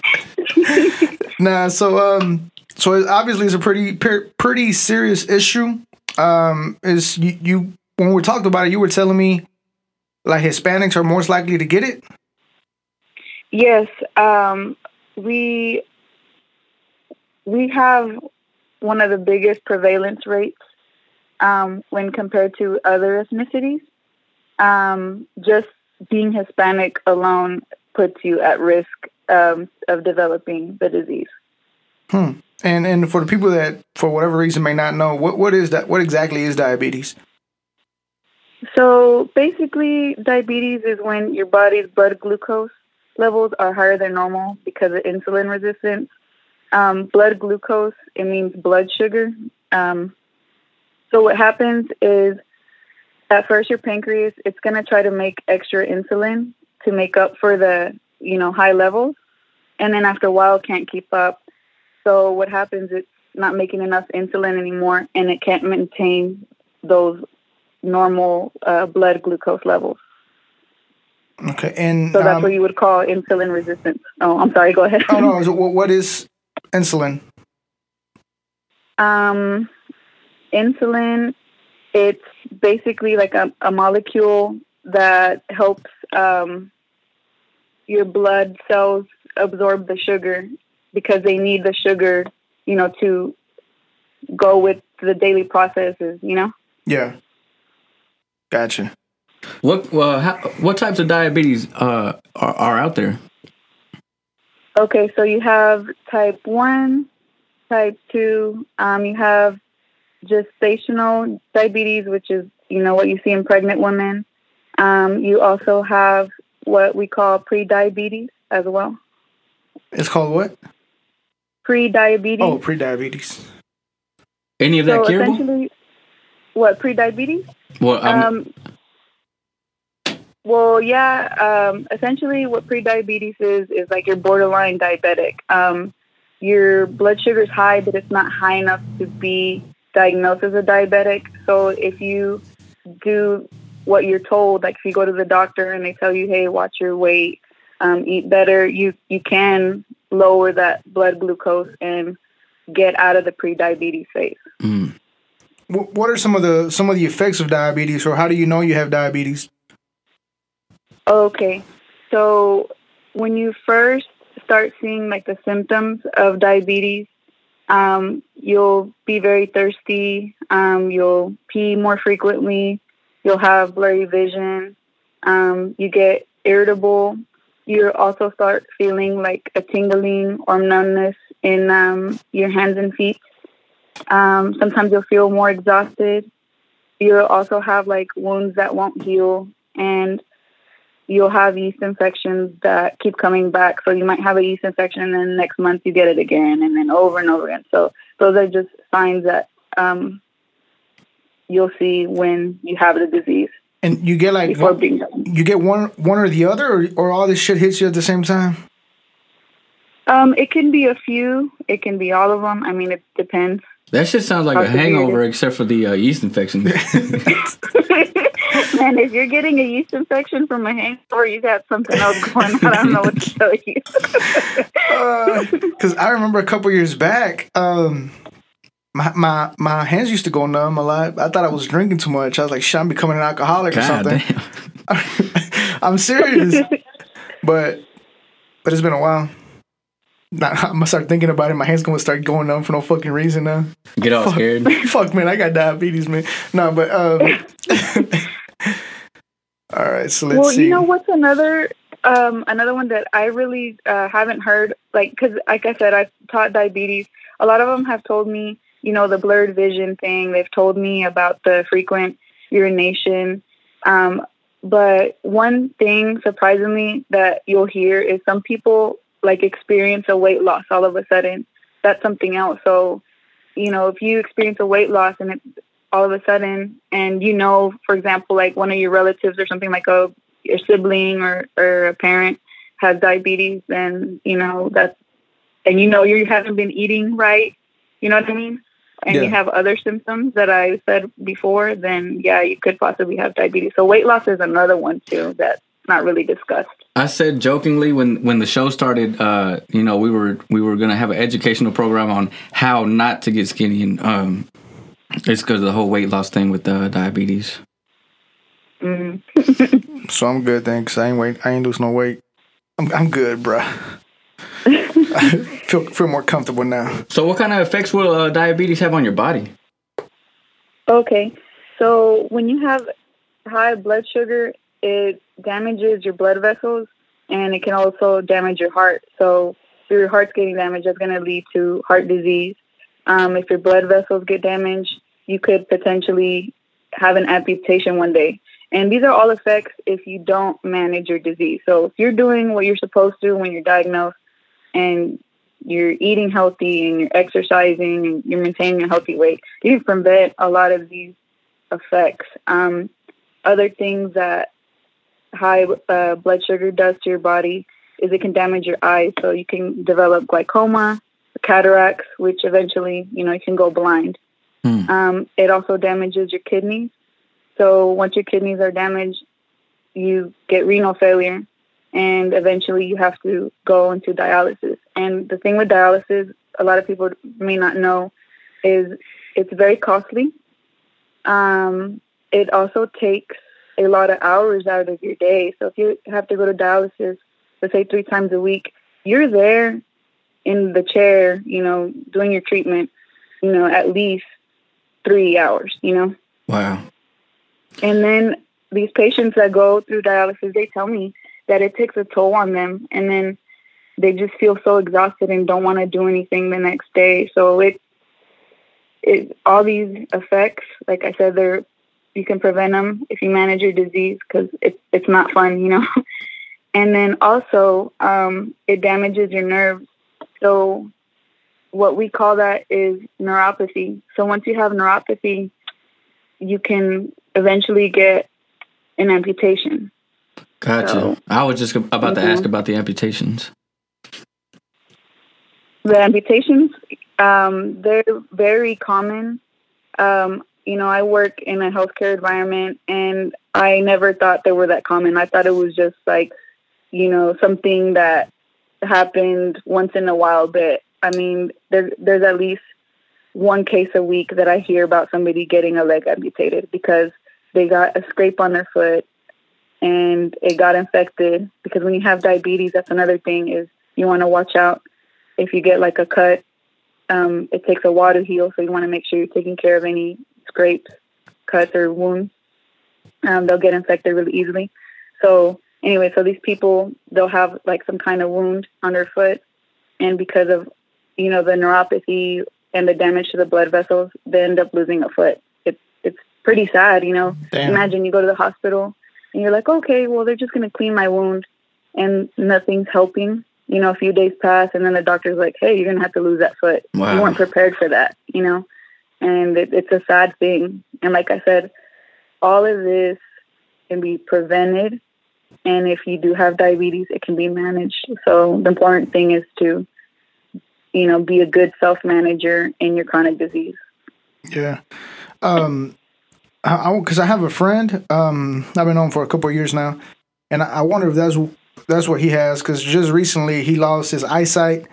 [1.39, 5.79] nah, so um, so obviously it's a pretty pretty serious issue.
[6.19, 9.47] Um, is you, you when we talked about it, you were telling me
[10.25, 12.05] like Hispanics are most likely to get it.
[13.51, 14.77] yes, um,
[15.17, 15.83] we
[17.45, 18.19] we have
[18.81, 20.61] one of the biggest prevalence rates
[21.41, 23.81] um, when compared to other ethnicities.
[24.59, 25.69] Um, just
[26.11, 27.63] being Hispanic alone
[27.95, 28.89] puts you at risk
[29.29, 31.29] um, of developing the disease.
[32.11, 32.33] Hmm.
[32.63, 35.71] And and for the people that for whatever reason may not know, what what is
[35.71, 35.89] that?
[35.89, 37.15] What exactly is diabetes?
[38.77, 42.71] So basically, diabetes is when your body's blood glucose
[43.19, 46.09] levels are higher than normal because of insulin resistance.
[46.73, 49.33] Um, blood glucose, it means blood sugar.
[49.71, 50.15] Um,
[51.11, 52.39] so what happens is
[53.31, 56.53] at first your pancreas, it's going to try to make extra insulin
[56.85, 59.15] to make up for the, you know, high levels.
[59.79, 61.43] And then after a while, can't keep up.
[62.05, 66.47] So what happens, it's not making enough insulin anymore and it can't maintain
[66.83, 67.23] those
[67.83, 69.99] normal uh, blood glucose levels.
[71.51, 71.75] Okay.
[71.77, 74.03] And So that's um, what you would call insulin resistance.
[74.21, 74.73] Oh, I'm sorry.
[74.73, 75.03] Go ahead.
[75.09, 76.27] oh no, so what what is
[76.73, 77.21] insulin?
[78.99, 79.69] um,
[80.53, 81.35] insulin,
[81.93, 82.23] it's
[82.61, 86.71] basically like a, a molecule that helps um,
[87.87, 90.49] your blood cells absorb the sugar
[90.93, 92.25] because they need the sugar,
[92.67, 93.35] you know, to
[94.37, 96.53] go with the daily processes, you know?
[96.87, 97.17] Yeah.
[98.51, 98.93] Gotcha.
[99.61, 103.19] What well, how, what types of diabetes uh, are, are out there?
[104.79, 107.07] Okay, so you have type 1,
[107.69, 109.59] type 2, um, you have
[110.27, 114.25] gestational diabetes, which is, you know, what you see in pregnant women.
[114.79, 116.31] Um, you also have
[116.65, 118.99] what we call pre-diabetes as well.
[119.93, 120.57] It's called what?
[121.65, 122.43] Pre-diabetes.
[122.43, 123.47] Oh, pre-diabetes.
[124.61, 125.35] Any of that so curable?
[125.35, 125.71] essentially,
[126.53, 127.47] what pre-diabetes?
[127.81, 128.55] Well, I'm, Um,
[130.45, 131.71] well, yeah.
[131.73, 135.37] Um, essentially, what pre-diabetes is is like you're borderline diabetic.
[135.49, 135.95] Um,
[136.41, 140.63] your blood sugar is high, but it's not high enough to be diagnosed as a
[140.63, 141.25] diabetic.
[141.47, 142.43] So if you
[143.03, 143.49] do
[143.85, 146.49] what you're told, like if you go to the doctor and they tell you, "Hey,
[146.49, 147.41] watch your weight,
[147.81, 152.17] um, eat better," you you can lower that blood glucose and
[152.73, 154.37] get out of the pre-diabetes phase.
[154.63, 154.95] mm.
[155.69, 158.35] What what are some of the some of the effects of diabetes, or how do
[158.35, 159.49] you know you have diabetes?
[161.07, 161.63] Okay.
[162.11, 162.71] So
[163.15, 164.07] when you first
[164.45, 167.07] start seeing like the symptoms of diabetes,
[167.69, 170.37] um, you'll be very thirsty.
[170.51, 172.81] Um, you'll pee more frequently.
[173.25, 174.77] You'll have blurry vision.
[175.23, 177.17] Um, you get irritable.
[177.67, 183.19] You also start feeling like a tingling or numbness in um, your hands and feet.
[184.09, 186.31] Um, sometimes you'll feel more exhausted.
[187.01, 190.23] You'll also have like wounds that won't heal, and
[191.07, 193.83] you'll have yeast infections that keep coming back.
[193.85, 196.63] So you might have a yeast infection, and then next month you get it again,
[196.63, 197.65] and then over and over again.
[197.71, 200.21] So those are just signs that um,
[201.49, 203.51] you'll see when you have the disease
[203.83, 205.25] And you get like before one, being done.
[205.27, 207.95] you get one one or the other, or, or all this shit hits you at
[207.95, 208.57] the same time.
[210.07, 211.51] Um, it can be a few.
[211.67, 212.63] It can be all of them.
[212.63, 213.63] I mean, it depends.
[213.91, 216.65] that shit sounds like How a hangover, except for the uh, yeast infection.
[218.75, 222.55] Man, if you're getting a yeast infection from a hangover, you got something else going
[222.55, 222.65] on.
[222.67, 223.75] I don't know what to tell you.
[225.51, 228.11] Because I remember a couple years back, um,
[228.95, 231.19] my, my my hands used to go numb a lot.
[231.19, 232.39] I thought I was drinking too much.
[232.39, 234.19] I was like, "Shit, I'm becoming an alcoholic or God something."
[234.89, 235.79] damn.
[235.83, 236.65] I'm serious,
[237.43, 237.81] but
[238.63, 239.29] but it's been a while.
[240.31, 241.55] Now, I'm gonna start thinking about it.
[241.55, 243.65] My hands gonna start going numb for no fucking reason now.
[243.97, 244.65] Get all scared.
[244.89, 246.25] Fuck, man, I got diabetes, man.
[246.53, 247.21] No, but um,
[249.73, 250.11] all right.
[250.11, 250.65] So let's well, see.
[250.65, 251.71] you know what's another
[252.05, 256.11] um, another one that I really uh, haven't heard, like, because like I said, I've
[256.31, 257.07] taught diabetes.
[257.41, 260.33] A lot of them have told me, you know, the blurred vision thing.
[260.33, 262.19] They've told me about the frequent
[262.51, 263.43] urination.
[263.85, 264.27] Um,
[264.63, 270.65] but one thing, surprisingly, that you'll hear is some people like experience a weight loss
[270.71, 271.47] all of a sudden.
[271.83, 272.61] That's something else.
[272.63, 273.03] So,
[273.57, 275.41] you know, if you experience a weight loss and it
[275.91, 279.47] all of a sudden, and you know, for example, like one of your relatives or
[279.47, 282.39] something like a your sibling or, or a parent
[282.77, 284.97] has diabetes, then you know that's
[285.65, 287.55] and you know you haven't been eating right.
[288.01, 288.61] You know what I mean?
[289.05, 289.23] And Yeah.
[289.23, 293.73] you have other symptoms that I said before, then yeah, you could possibly have diabetes.
[293.77, 296.69] So weight loss is another one too that's not really discussed.
[296.97, 300.77] I said jokingly when when the show started, uh, you know, we were we were
[300.77, 304.49] gonna have an educational program on how not to get skinny, and um,
[305.27, 307.59] it's because of the whole weight loss thing with uh, diabetes.
[308.81, 309.23] Mm.
[310.11, 310.99] So I'm good, thanks.
[310.99, 311.39] I ain't wait.
[311.47, 312.21] I ain't lose no weight.
[312.79, 313.65] I'm I'm good, bruh.
[315.65, 317.05] feel feel more comfortable now.
[317.09, 319.53] So, what kind of effects will uh, diabetes have on your body?
[320.89, 321.33] Okay,
[321.79, 322.87] so when you have
[323.47, 326.89] high blood sugar, it damages your blood vessels
[327.29, 329.05] and it can also damage your heart.
[329.19, 332.57] So if your heart's getting damaged, that's going to lead to heart disease.
[333.07, 334.93] Um, if your blood vessels get damaged,
[335.27, 336.55] you could potentially
[336.93, 338.41] have an amputation one day.
[338.73, 341.61] And these are all effects if you don't manage your disease.
[341.67, 344.17] So if you're doing what you're supposed to when you're diagnosed
[344.75, 345.19] and
[345.65, 350.35] you're eating healthy and you're exercising and you're maintaining a healthy weight, you can prevent
[350.39, 351.15] a lot of these
[351.73, 352.27] effects.
[352.47, 352.91] Um,
[353.45, 354.53] other things that
[355.33, 357.67] high uh, blood sugar does to your body
[357.99, 359.13] is it can damage your eyes.
[359.21, 361.01] So you can develop glaucoma,
[361.43, 364.19] cataracts, which eventually, you know, you can go blind.
[364.63, 364.91] Hmm.
[364.91, 366.91] Um, it also damages your kidneys.
[367.57, 369.25] So once your kidneys are damaged,
[369.95, 371.47] you get renal failure
[371.95, 374.77] and eventually you have to go into dialysis.
[374.97, 378.13] And the thing with dialysis, a lot of people may not know,
[378.65, 378.99] is
[379.37, 380.33] it's very costly.
[381.25, 382.01] Um,
[382.33, 383.37] it also takes
[383.79, 385.55] a lot of hours out of your day.
[385.59, 387.17] So if you have to go to dialysis,
[387.63, 388.73] let's say three times a week,
[389.05, 389.81] you're there
[390.45, 392.91] in the chair, you know, doing your treatment,
[393.41, 394.25] you know, at least
[395.05, 396.15] three hours, you know.
[396.49, 396.83] Wow.
[397.83, 398.37] And then
[398.73, 401.15] these patients that go through dialysis, they tell me
[401.49, 403.39] that it takes a toll on them, and then
[403.99, 407.31] they just feel so exhausted and don't want to do anything the next day.
[407.35, 407.81] So it,
[409.03, 411.65] it all these effects, like I said, they're
[412.15, 415.69] you can prevent them if you manage your disease because it's it's not fun, you
[415.69, 415.87] know.
[416.75, 419.87] and then also, um, it damages your nerves.
[420.41, 420.91] So
[421.71, 424.01] what we call that is neuropathy.
[424.17, 425.51] So once you have neuropathy,
[426.39, 428.29] you can eventually get
[428.97, 429.91] an amputation.
[430.61, 430.89] Gotcha.
[430.89, 432.29] So- I was just about to Mhm.
[432.29, 433.51] ask about the amputations.
[435.85, 436.71] The amputations,
[437.19, 439.41] um, they're very common.
[439.99, 444.69] Um, you know, I work in a healthcare environment and I never thought they were
[444.69, 445.17] that common.
[445.17, 446.33] I thought it was just like,
[446.91, 448.31] you know, something that
[448.83, 452.63] happened once in a while, but I mean, there, there's at least
[453.35, 457.11] one case a week that I hear about somebody getting a leg amputated because
[457.53, 459.05] they got a scrape on their foot
[459.85, 461.51] and it got infected.
[461.63, 464.83] Because when you have diabetes, that's another thing is you want to watch out
[465.37, 466.43] if you get like a cut.
[467.11, 469.57] Um, it takes a while to heal, so you want to make sure you're taking
[469.57, 470.17] care of any
[470.49, 470.91] scrapes,
[471.45, 472.33] cuts, or wounds.
[473.25, 474.71] Um, they'll get infected really easily.
[475.21, 479.43] So anyway, so these people they'll have like some kind of wound on their foot,
[480.01, 480.67] and because of
[481.19, 482.43] you know the neuropathy
[482.73, 485.43] and the damage to the blood vessels, they end up losing a foot.
[485.67, 487.37] It's it's pretty sad, you know.
[487.53, 487.69] Damn.
[487.69, 488.97] Imagine you go to the hospital
[489.35, 491.47] and you're like, okay, well they're just gonna clean my wound,
[491.95, 493.45] and nothing's helping.
[493.67, 496.13] You know, a few days pass, and then the doctor's like, hey, you're gonna have
[496.13, 496.85] to lose that foot.
[496.95, 497.15] Wow.
[497.15, 498.67] You weren't prepared for that, you know.
[499.21, 500.85] And it, it's a sad thing.
[501.03, 501.71] And like I said,
[502.43, 503.19] all of this
[503.89, 505.01] can be prevented.
[505.65, 508.07] And if you do have diabetes, it can be managed.
[508.25, 509.87] So the important thing is to,
[510.93, 513.77] you know, be a good self manager in your chronic disease.
[514.51, 514.81] Yeah.
[515.41, 515.97] Um,
[516.65, 518.05] I because I, have a friend.
[518.11, 520.01] Um, I've been on for a couple of years now,
[520.51, 521.37] and I, I wonder if that's
[521.87, 522.63] that's what he has.
[522.63, 524.87] Because just recently he lost his eyesight.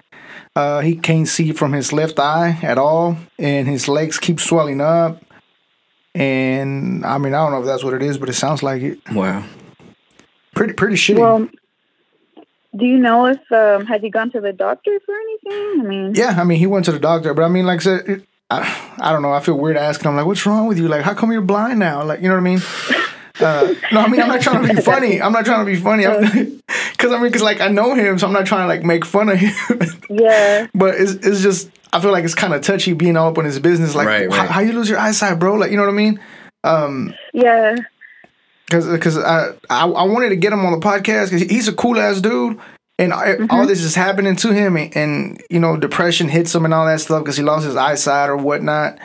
[0.56, 4.82] Uh, he can't see from his left eye at all, and his legs keep swelling
[4.82, 5.24] up.
[6.14, 8.82] And I mean, I don't know if that's what it is, but it sounds like
[8.82, 9.00] it.
[9.12, 9.46] Wow.
[10.54, 11.20] Pretty pretty shitty.
[11.20, 11.48] Well,
[12.76, 15.82] do you know if um, has he gone to the doctor for anything?
[15.82, 17.84] I mean, Yeah, I mean, he went to the doctor, but I mean, like I
[17.84, 19.32] said, it, I, I don't know.
[19.32, 20.88] I feel weird asking I'm like, what's wrong with you?
[20.88, 22.04] Like, how come you're blind now?
[22.04, 22.62] Like, you know what I mean?
[23.40, 25.22] Uh, no, I mean, I'm not trying to be funny.
[25.22, 26.04] I'm not trying to be funny.
[26.04, 29.06] Because, I mean, because, like, I know him, so I'm not trying to, like, make
[29.06, 29.54] fun of him.
[30.10, 33.38] yeah, but it's, it's just, I feel like it's kind of touchy being all up
[33.38, 33.96] in his business.
[33.96, 35.56] Like, Right, how, how you lose your eyesight, bro?
[35.56, 36.20] Like, you know what I mean?
[36.64, 37.76] Um, yeah,
[38.66, 41.74] because because I, I I wanted to get him on the podcast because he's a
[41.74, 42.60] cool ass dude,
[43.02, 43.46] and Mm-hmm.
[43.50, 46.86] all this is happening to him, and, and you know depression hits him and all
[46.86, 49.00] that stuff because he lost his eyesight or whatnot,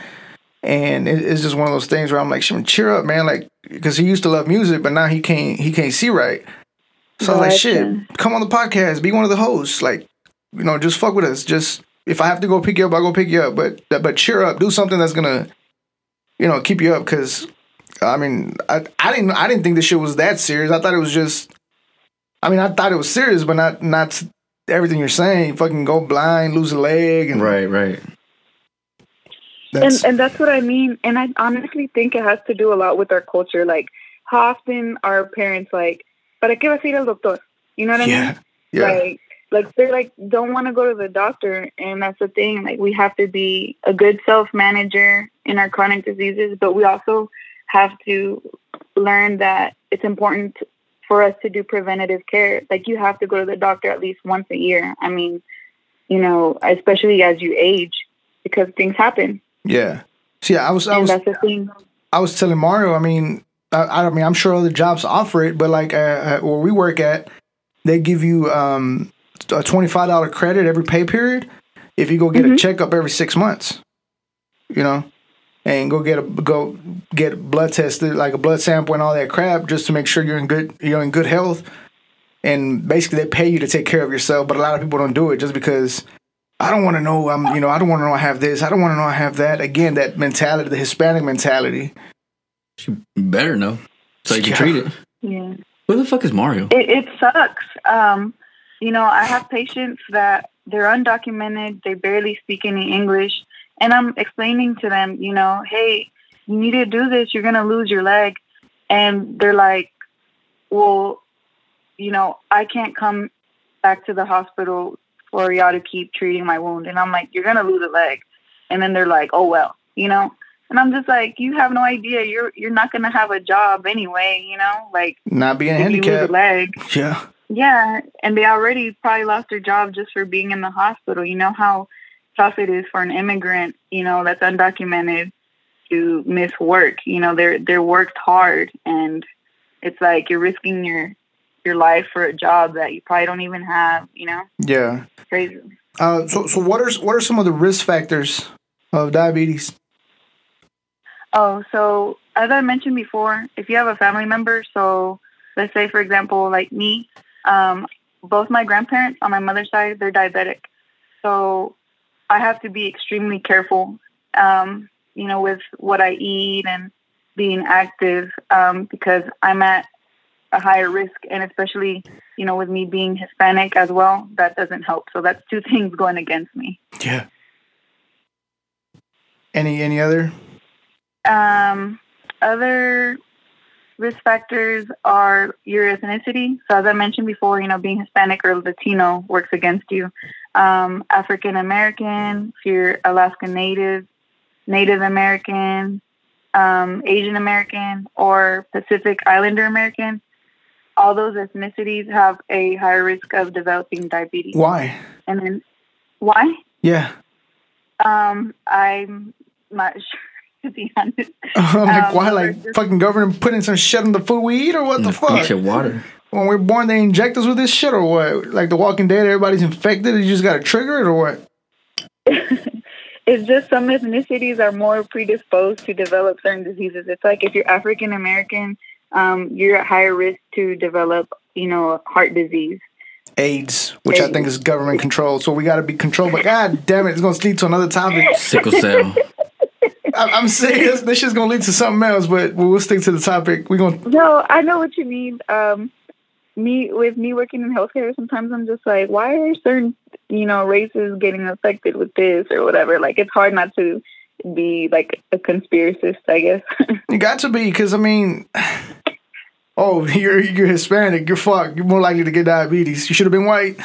[0.62, 3.26] and it, it's just one of those things where I'm like, "Shim, cheer up, man!"
[3.26, 6.44] Like because he used to love music, but now he can't he can't see right.
[7.20, 7.59] So I was like.
[7.59, 10.07] "Shit, come on the podcast, be one of the hosts, like
[10.53, 11.44] you know, just fuck with us.
[11.44, 13.80] Just if I have to go pick you up, I'll go pick you up, but
[13.88, 15.49] but cheer up, do something that's gonna
[16.38, 17.47] you know keep you up because."
[18.03, 20.70] I mean, I, I didn't I didn't think this shit was that serious.
[20.70, 21.51] I thought it was just.
[22.43, 24.22] I mean, I thought it was serious, but not not
[24.68, 25.57] everything you're saying.
[25.57, 28.01] Fucking go blind, lose a leg, and Right, right.
[29.72, 30.99] that's and and that's what I mean.
[31.05, 33.64] And I honestly think it has to do a lot with our culture.
[33.64, 33.89] Like,
[34.24, 36.05] how often our parents like,
[36.41, 37.39] "Para qué vas a ir al doctor?"
[37.76, 38.41] You know what I yeah, mean?
[38.72, 39.20] yeah, Like,
[39.51, 42.64] like they're like don't want to go to the doctor, and that's the thing.
[42.64, 46.84] Like we have to be a good self manager in our chronic diseases, but we
[46.84, 47.30] also
[47.66, 48.43] have to
[48.97, 50.57] learn that it's important
[51.07, 52.62] for us to do preventative care.
[52.70, 54.94] Like you have to go to the doctor at least once a year.
[55.00, 55.42] I mean,
[56.09, 58.07] you know, especially as you age,
[58.42, 59.40] because things happen.
[59.64, 60.02] Yeah.
[60.42, 61.68] See, I was I was that's the thing.
[62.12, 62.94] I was telling Mario.
[62.94, 66.59] I mean, I, I mean, I'm sure other jobs offer it, but like uh, where
[66.59, 67.28] we work at,
[67.84, 69.12] they give you um,
[69.50, 71.50] a twenty five dollar credit every pay period
[71.96, 73.80] if you go get a checkup every six months.
[74.68, 75.04] You know,
[75.67, 76.79] and go get a go
[77.14, 80.23] get blood tested, like a blood sample and all that crap, just to make sure
[80.23, 81.69] you're in good you're in good health.
[82.45, 85.01] And basically, they pay you to take care of yourself, but a lot of people
[85.01, 86.05] don't do it just because
[86.61, 87.29] I don't want to know.
[87.29, 88.62] I'm, you know, I don't want to know I have this.
[88.62, 89.61] I don't want to know I have that.
[89.61, 91.93] Again, that mentality, the Hispanic mentality.
[92.87, 93.79] You better know.
[94.25, 94.57] So you can Yeah.
[94.57, 94.93] treat it.
[95.23, 95.55] Yeah.
[95.89, 96.69] Who the fuck is Mario?
[96.71, 97.64] It, it sucks.
[97.85, 98.33] Um,
[98.81, 103.33] you know, I have patients that they're undocumented, they barely speak any English,
[103.81, 106.11] and I'm explaining to them, you know, hey,
[106.47, 108.37] you need to do this, you're gonna lose your leg,
[108.89, 109.91] and they're like,
[110.70, 111.22] well,
[111.97, 113.31] you know, I can't come
[113.83, 114.99] back to the hospital
[115.31, 118.20] for y'all to keep treating my wound, and I'm like, you're gonna lose a leg,
[118.70, 120.33] and then they're like, oh well, you know.
[120.68, 122.24] And I'm just like, you have no idea.
[122.24, 124.89] You're you're not gonna have a job anyway, you know.
[124.93, 126.33] Like Not being if you lose a handicapped.
[126.33, 127.27] leg, Yeah.
[127.49, 131.24] yeah, and they already probably lost their job just for being in the hospital.
[131.24, 131.87] You know how
[132.37, 135.32] tough it is for an immigrant, you know, that's undocumented
[135.91, 136.99] to miss work.
[137.05, 139.24] You know, they're they're worked hard and
[139.82, 141.14] it's like you're risking your
[141.64, 144.43] your life for a job that you probably don't even have, you know?
[144.59, 145.05] Yeah.
[145.28, 145.59] Crazy.
[145.99, 148.47] Uh, so, so what are what are some of the risk factors
[148.93, 149.74] of diabetes?
[151.32, 155.20] Oh, so as I mentioned before, if you have a family member, so
[155.57, 157.09] let's say for example, like me,
[157.45, 157.87] um,
[158.22, 160.61] both my grandparents on my mother's side, they're diabetic.
[161.22, 161.74] So
[162.29, 163.99] I have to be extremely careful,
[164.35, 166.91] um, you know, with what I eat and
[167.37, 169.87] being active um, because I'm at
[170.53, 172.03] a higher risk, and especially,
[172.37, 175.09] you know, with me being Hispanic as well, that doesn't help.
[175.12, 176.81] So that's two things going against me.
[177.05, 177.27] Yeah.
[179.55, 180.33] Any any other?
[181.24, 181.99] Um,
[182.43, 183.18] other
[183.99, 186.59] risk factors are your ethnicity.
[186.70, 190.12] So as I mentioned before, you know, being Hispanic or Latino works against you.
[190.57, 194.07] Um, African American, if you're Alaska Native,
[194.66, 196.00] Native American,
[196.54, 200.22] um, Asian American, or Pacific Islander American,
[200.96, 204.54] all those ethnicities have a higher risk of developing diabetes.
[204.57, 204.96] Why?
[205.26, 205.62] And then
[206.20, 206.54] why?
[206.80, 207.12] Yeah.
[208.02, 209.34] Um, I'm
[209.70, 210.20] not sure
[210.64, 211.30] to be honest.
[211.54, 212.30] I'm like, Um, why?
[212.30, 215.12] Like, just- fucking government putting some shit in the food we eat, or what the
[215.12, 215.28] fuck?
[215.28, 216.02] Bunch of water.
[216.37, 218.49] When we're born, they inject us with this shit, or what?
[218.49, 220.16] Like The Walking Dead, everybody's infected.
[220.16, 221.41] You just got to trigger it, or what?
[222.26, 227.07] it's just some ethnicities are more predisposed to develop certain diseases.
[227.09, 228.76] It's like if you're African American,
[229.12, 232.80] um, you're at higher risk to develop, you know, heart disease.
[233.39, 235.43] AIDS, which I think is government controlled.
[235.43, 236.32] So we got to be controlled.
[236.32, 238.26] But god damn it, it's gonna lead to another topic.
[238.37, 239.14] Sickle cell.
[240.14, 241.01] I- I'm serious.
[241.01, 243.70] This shit's gonna lead to something else, but we'll stick to the topic.
[243.70, 244.07] We're gonna.
[244.07, 245.39] No, I know what you mean.
[245.49, 245.91] Um,
[246.57, 249.94] me with me working in healthcare, sometimes I'm just like, why are certain,
[250.28, 252.98] you know, races getting affected with this or whatever?
[252.98, 254.02] Like, it's hard not to
[254.54, 256.62] be like a conspiracist, I guess.
[257.09, 258.46] You got to be, because I mean,
[259.76, 261.28] oh, you're you're Hispanic.
[261.28, 261.76] You're fucked.
[261.76, 263.09] You're more likely to get diabetes.
[263.09, 263.78] You should have been white.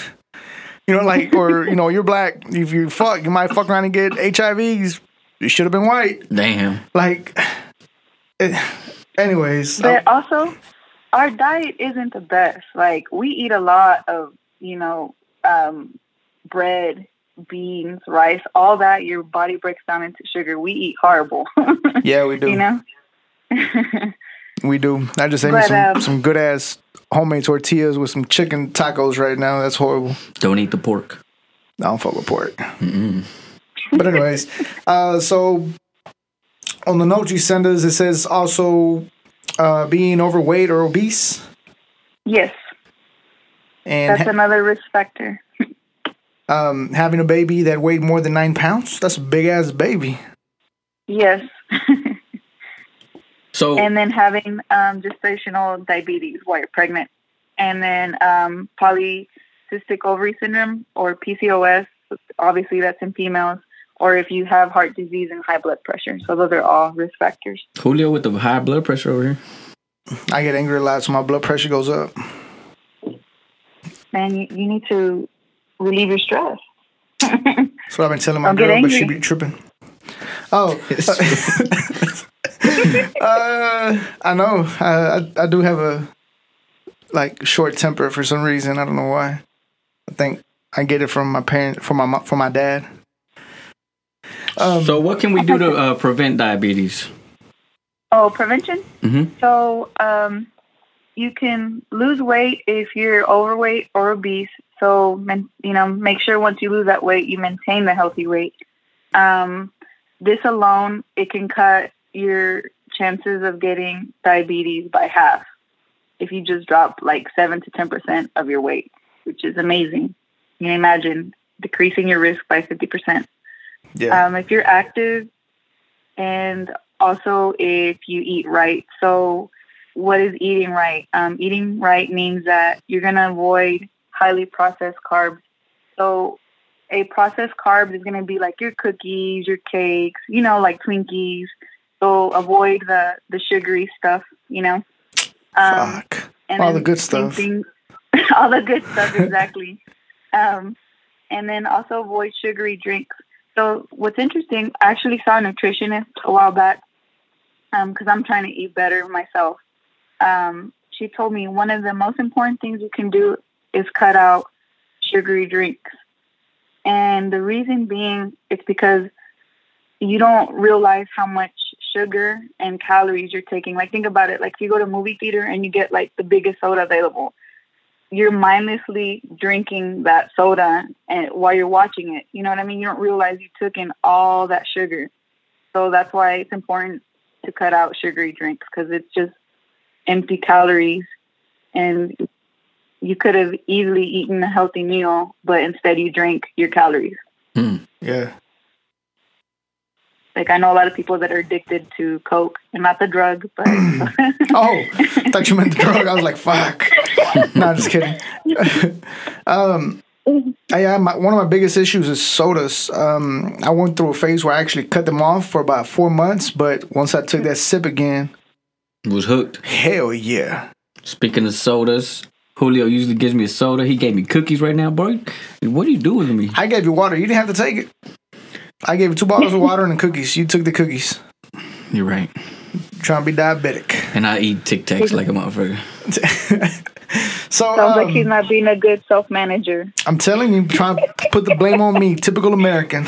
[0.88, 2.43] You know, like, or you know, you're black.
[2.49, 4.99] If you fuck, you might fuck around and get HIVs.
[5.39, 6.28] You should have been white.
[6.30, 6.82] Damn.
[6.93, 7.38] Like,
[8.39, 8.69] eh,
[9.17, 10.55] anyways, But also,
[11.14, 12.66] our diet isn't the best.
[12.76, 15.99] Like we eat a lot of, you know, um,
[16.49, 17.07] bread,
[17.47, 19.03] beans, rice, all that.
[19.03, 20.59] Your body breaks down into sugar.
[20.59, 21.45] We eat horrible.
[22.03, 22.49] yeah, we do.
[22.49, 22.82] you know.
[24.64, 25.07] We do.
[25.18, 26.78] I just ate me But, some, um, some good ass
[27.12, 29.62] homemade tortillas with some chicken tacos right now.
[29.62, 30.16] That's horrible.
[30.36, 31.24] Don't eat the pork.
[31.80, 32.53] I don't fuck with pork.
[33.91, 34.47] But anyways,
[34.88, 35.68] uh, so
[36.86, 39.07] on the note you send us, it says also
[39.60, 41.46] uh, being overweight or obese
[42.26, 42.54] yes,
[43.86, 45.44] and that's another risk factor.
[46.50, 49.00] um, having a baby that weighed more than nine pounds.
[49.00, 50.20] That's a big ass baby.
[51.08, 51.48] Yes,
[53.54, 57.10] So and then having um, gestational diabetes while you're pregnant,
[57.58, 61.88] and then um, polycystic ovary syndrome or PCOS.
[62.39, 63.60] Obviously, that's in females.
[64.02, 66.18] Or if you have heart disease and high blood pressure.
[66.26, 67.62] So those are all risk factors.
[67.78, 69.38] Julio with the high blood pressure over here.
[70.32, 72.12] I get angry a lot, so my blood pressure goes up.
[74.12, 75.30] Man, you, you need to
[75.80, 76.58] relieve your stress.
[77.22, 79.54] That's what I've been telling my Don't girl, but she be tripping.
[80.52, 80.74] Oh,
[83.22, 84.68] uh, I know.
[84.80, 86.08] I, I I do have a
[87.14, 88.80] like short temper for some reason.
[88.80, 89.41] I don't know why.
[90.10, 90.41] I think
[90.74, 92.86] I get it from my parent, from my mo- from my dad.
[94.58, 97.08] Um, so what can we do to uh, prevent diabetes?
[98.12, 98.80] Oh, prevention.
[99.02, 100.47] hmm So, um,
[101.16, 104.49] you can lose weight if you're overweight or obese.
[104.80, 105.24] So,
[105.64, 108.56] you know, make sure once you lose that weight, you maintain the healthy weight.
[109.14, 109.72] Um,
[110.20, 115.45] this alone, it can cut your chances of getting diabetes by half
[116.20, 118.91] if you just drop like seven to ten percent of your weight,
[119.24, 120.16] which is amazing.
[120.60, 123.28] You can imagine decreasing your risk by fifty percent.
[123.94, 125.28] Yeah, um, if you're active
[126.18, 128.86] and also if you eat right.
[129.00, 129.50] So,
[129.94, 131.08] what is eating right?
[131.14, 135.40] Um, eating right means that you're going to avoid highly processed carbs.
[135.98, 136.40] So,
[136.90, 140.82] a processed carb is going to be like your cookies, your cakes, you know, like
[140.84, 141.46] Twinkies.
[142.00, 144.84] So, avoid the, the sugary stuff, you know.
[145.56, 146.30] Um, fuck.
[146.50, 147.36] and All the good stuff.
[147.36, 147.64] thing-
[148.36, 149.82] all the good stuff, exactly.
[150.34, 150.76] um,
[151.30, 153.16] and then also avoid sugary drinks.
[153.62, 156.82] So what's interesting, I actually saw a nutritionist a while back
[157.72, 159.57] because I'm trying to eat better myself.
[160.20, 163.38] Um, she told me one of the most important things you can do
[163.72, 164.47] is cut out
[165.03, 165.91] sugary drinks.
[166.86, 169.09] And the reason being it's because
[169.99, 171.53] you don't realize how much
[171.93, 173.76] sugar and calories you're taking.
[173.76, 174.41] Like think about it.
[174.41, 176.82] Like if you go to a movie theater and you get like the biggest soda
[176.82, 177.36] available,
[178.12, 182.26] you're mindlessly drinking that soda and while you're watching it.
[182.34, 182.80] You know what I mean?
[182.80, 185.09] You don't realize you took in all that sugar.
[185.74, 187.01] So that's why it's important
[187.45, 189.32] to cut out sugary drinks because it's just
[190.07, 191.05] empty calories
[191.74, 192.16] and
[192.99, 197.18] you could have easily eaten a healthy meal, but instead you drink your calories.
[197.55, 197.78] Hmm.
[198.01, 198.34] Yeah,
[200.36, 203.07] Like I know a lot of people that are addicted to Coke and not the
[203.07, 203.68] drug, but
[204.53, 206.07] Oh, I thought you meant the drug.
[206.07, 206.84] I was like, fuck.
[207.55, 208.19] no, I'm just kidding.
[209.47, 210.01] um,
[210.72, 212.89] I, my, one of my biggest issues is sodas.
[212.91, 216.09] Um, I went through a phase where I actually cut them off for about four
[216.09, 218.30] months, but once I took that sip again,
[219.05, 219.65] Was hooked.
[219.65, 220.69] hell yeah.
[221.03, 222.24] Speaking of sodas,
[222.55, 223.86] Julio usually gives me a soda.
[223.86, 225.19] He gave me cookies right now, bro.
[225.63, 226.51] What are you doing to me?
[226.55, 227.15] I gave you water.
[227.15, 227.89] You didn't have to take it.
[228.86, 230.38] I gave you two bottles of water and the cookies.
[230.38, 231.19] You took the cookies.
[231.91, 232.30] You're right.
[233.01, 233.95] Trying to be diabetic.
[234.15, 235.80] And I eat Tic Tacs like a motherfucker.
[237.49, 239.91] So sounds like he's um, not being a good self manager.
[240.06, 242.16] I'm telling you, trying to put the blame on me.
[242.16, 243.06] Typical American.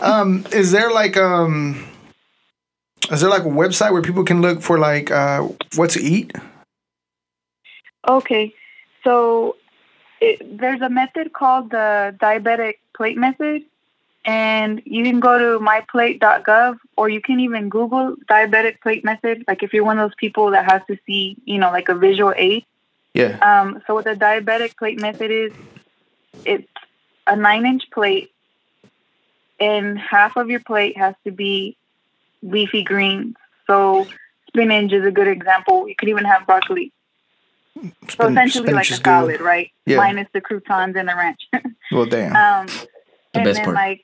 [0.00, 1.84] Um, is there like um,
[3.10, 6.32] is there like a website where people can look for like uh, what to eat?
[8.08, 8.54] Okay,
[9.02, 9.56] so
[10.20, 13.62] it, there's a method called the diabetic plate method,
[14.24, 19.44] and you can go to myplate.gov or you can even Google diabetic plate method.
[19.46, 21.94] Like if you're one of those people that has to see, you know, like a
[21.94, 22.64] visual aid.
[23.12, 23.38] Yeah.
[23.38, 25.52] Um, so what the diabetic plate method is,
[26.44, 26.68] it's
[27.26, 28.30] a nine-inch plate,
[29.60, 31.76] and half of your plate has to be
[32.42, 33.36] leafy greens.
[33.66, 34.06] So
[34.48, 35.88] spinach is a good example.
[35.88, 36.92] You could even have broccoli.
[38.16, 39.04] So essentially like a is good.
[39.04, 39.70] salad, right?
[39.86, 39.98] Yeah.
[39.98, 41.40] Minus the croutons and the ranch.
[41.92, 42.34] Well, damn.
[42.34, 42.66] um,
[43.34, 43.76] The and best then part.
[43.76, 44.02] like,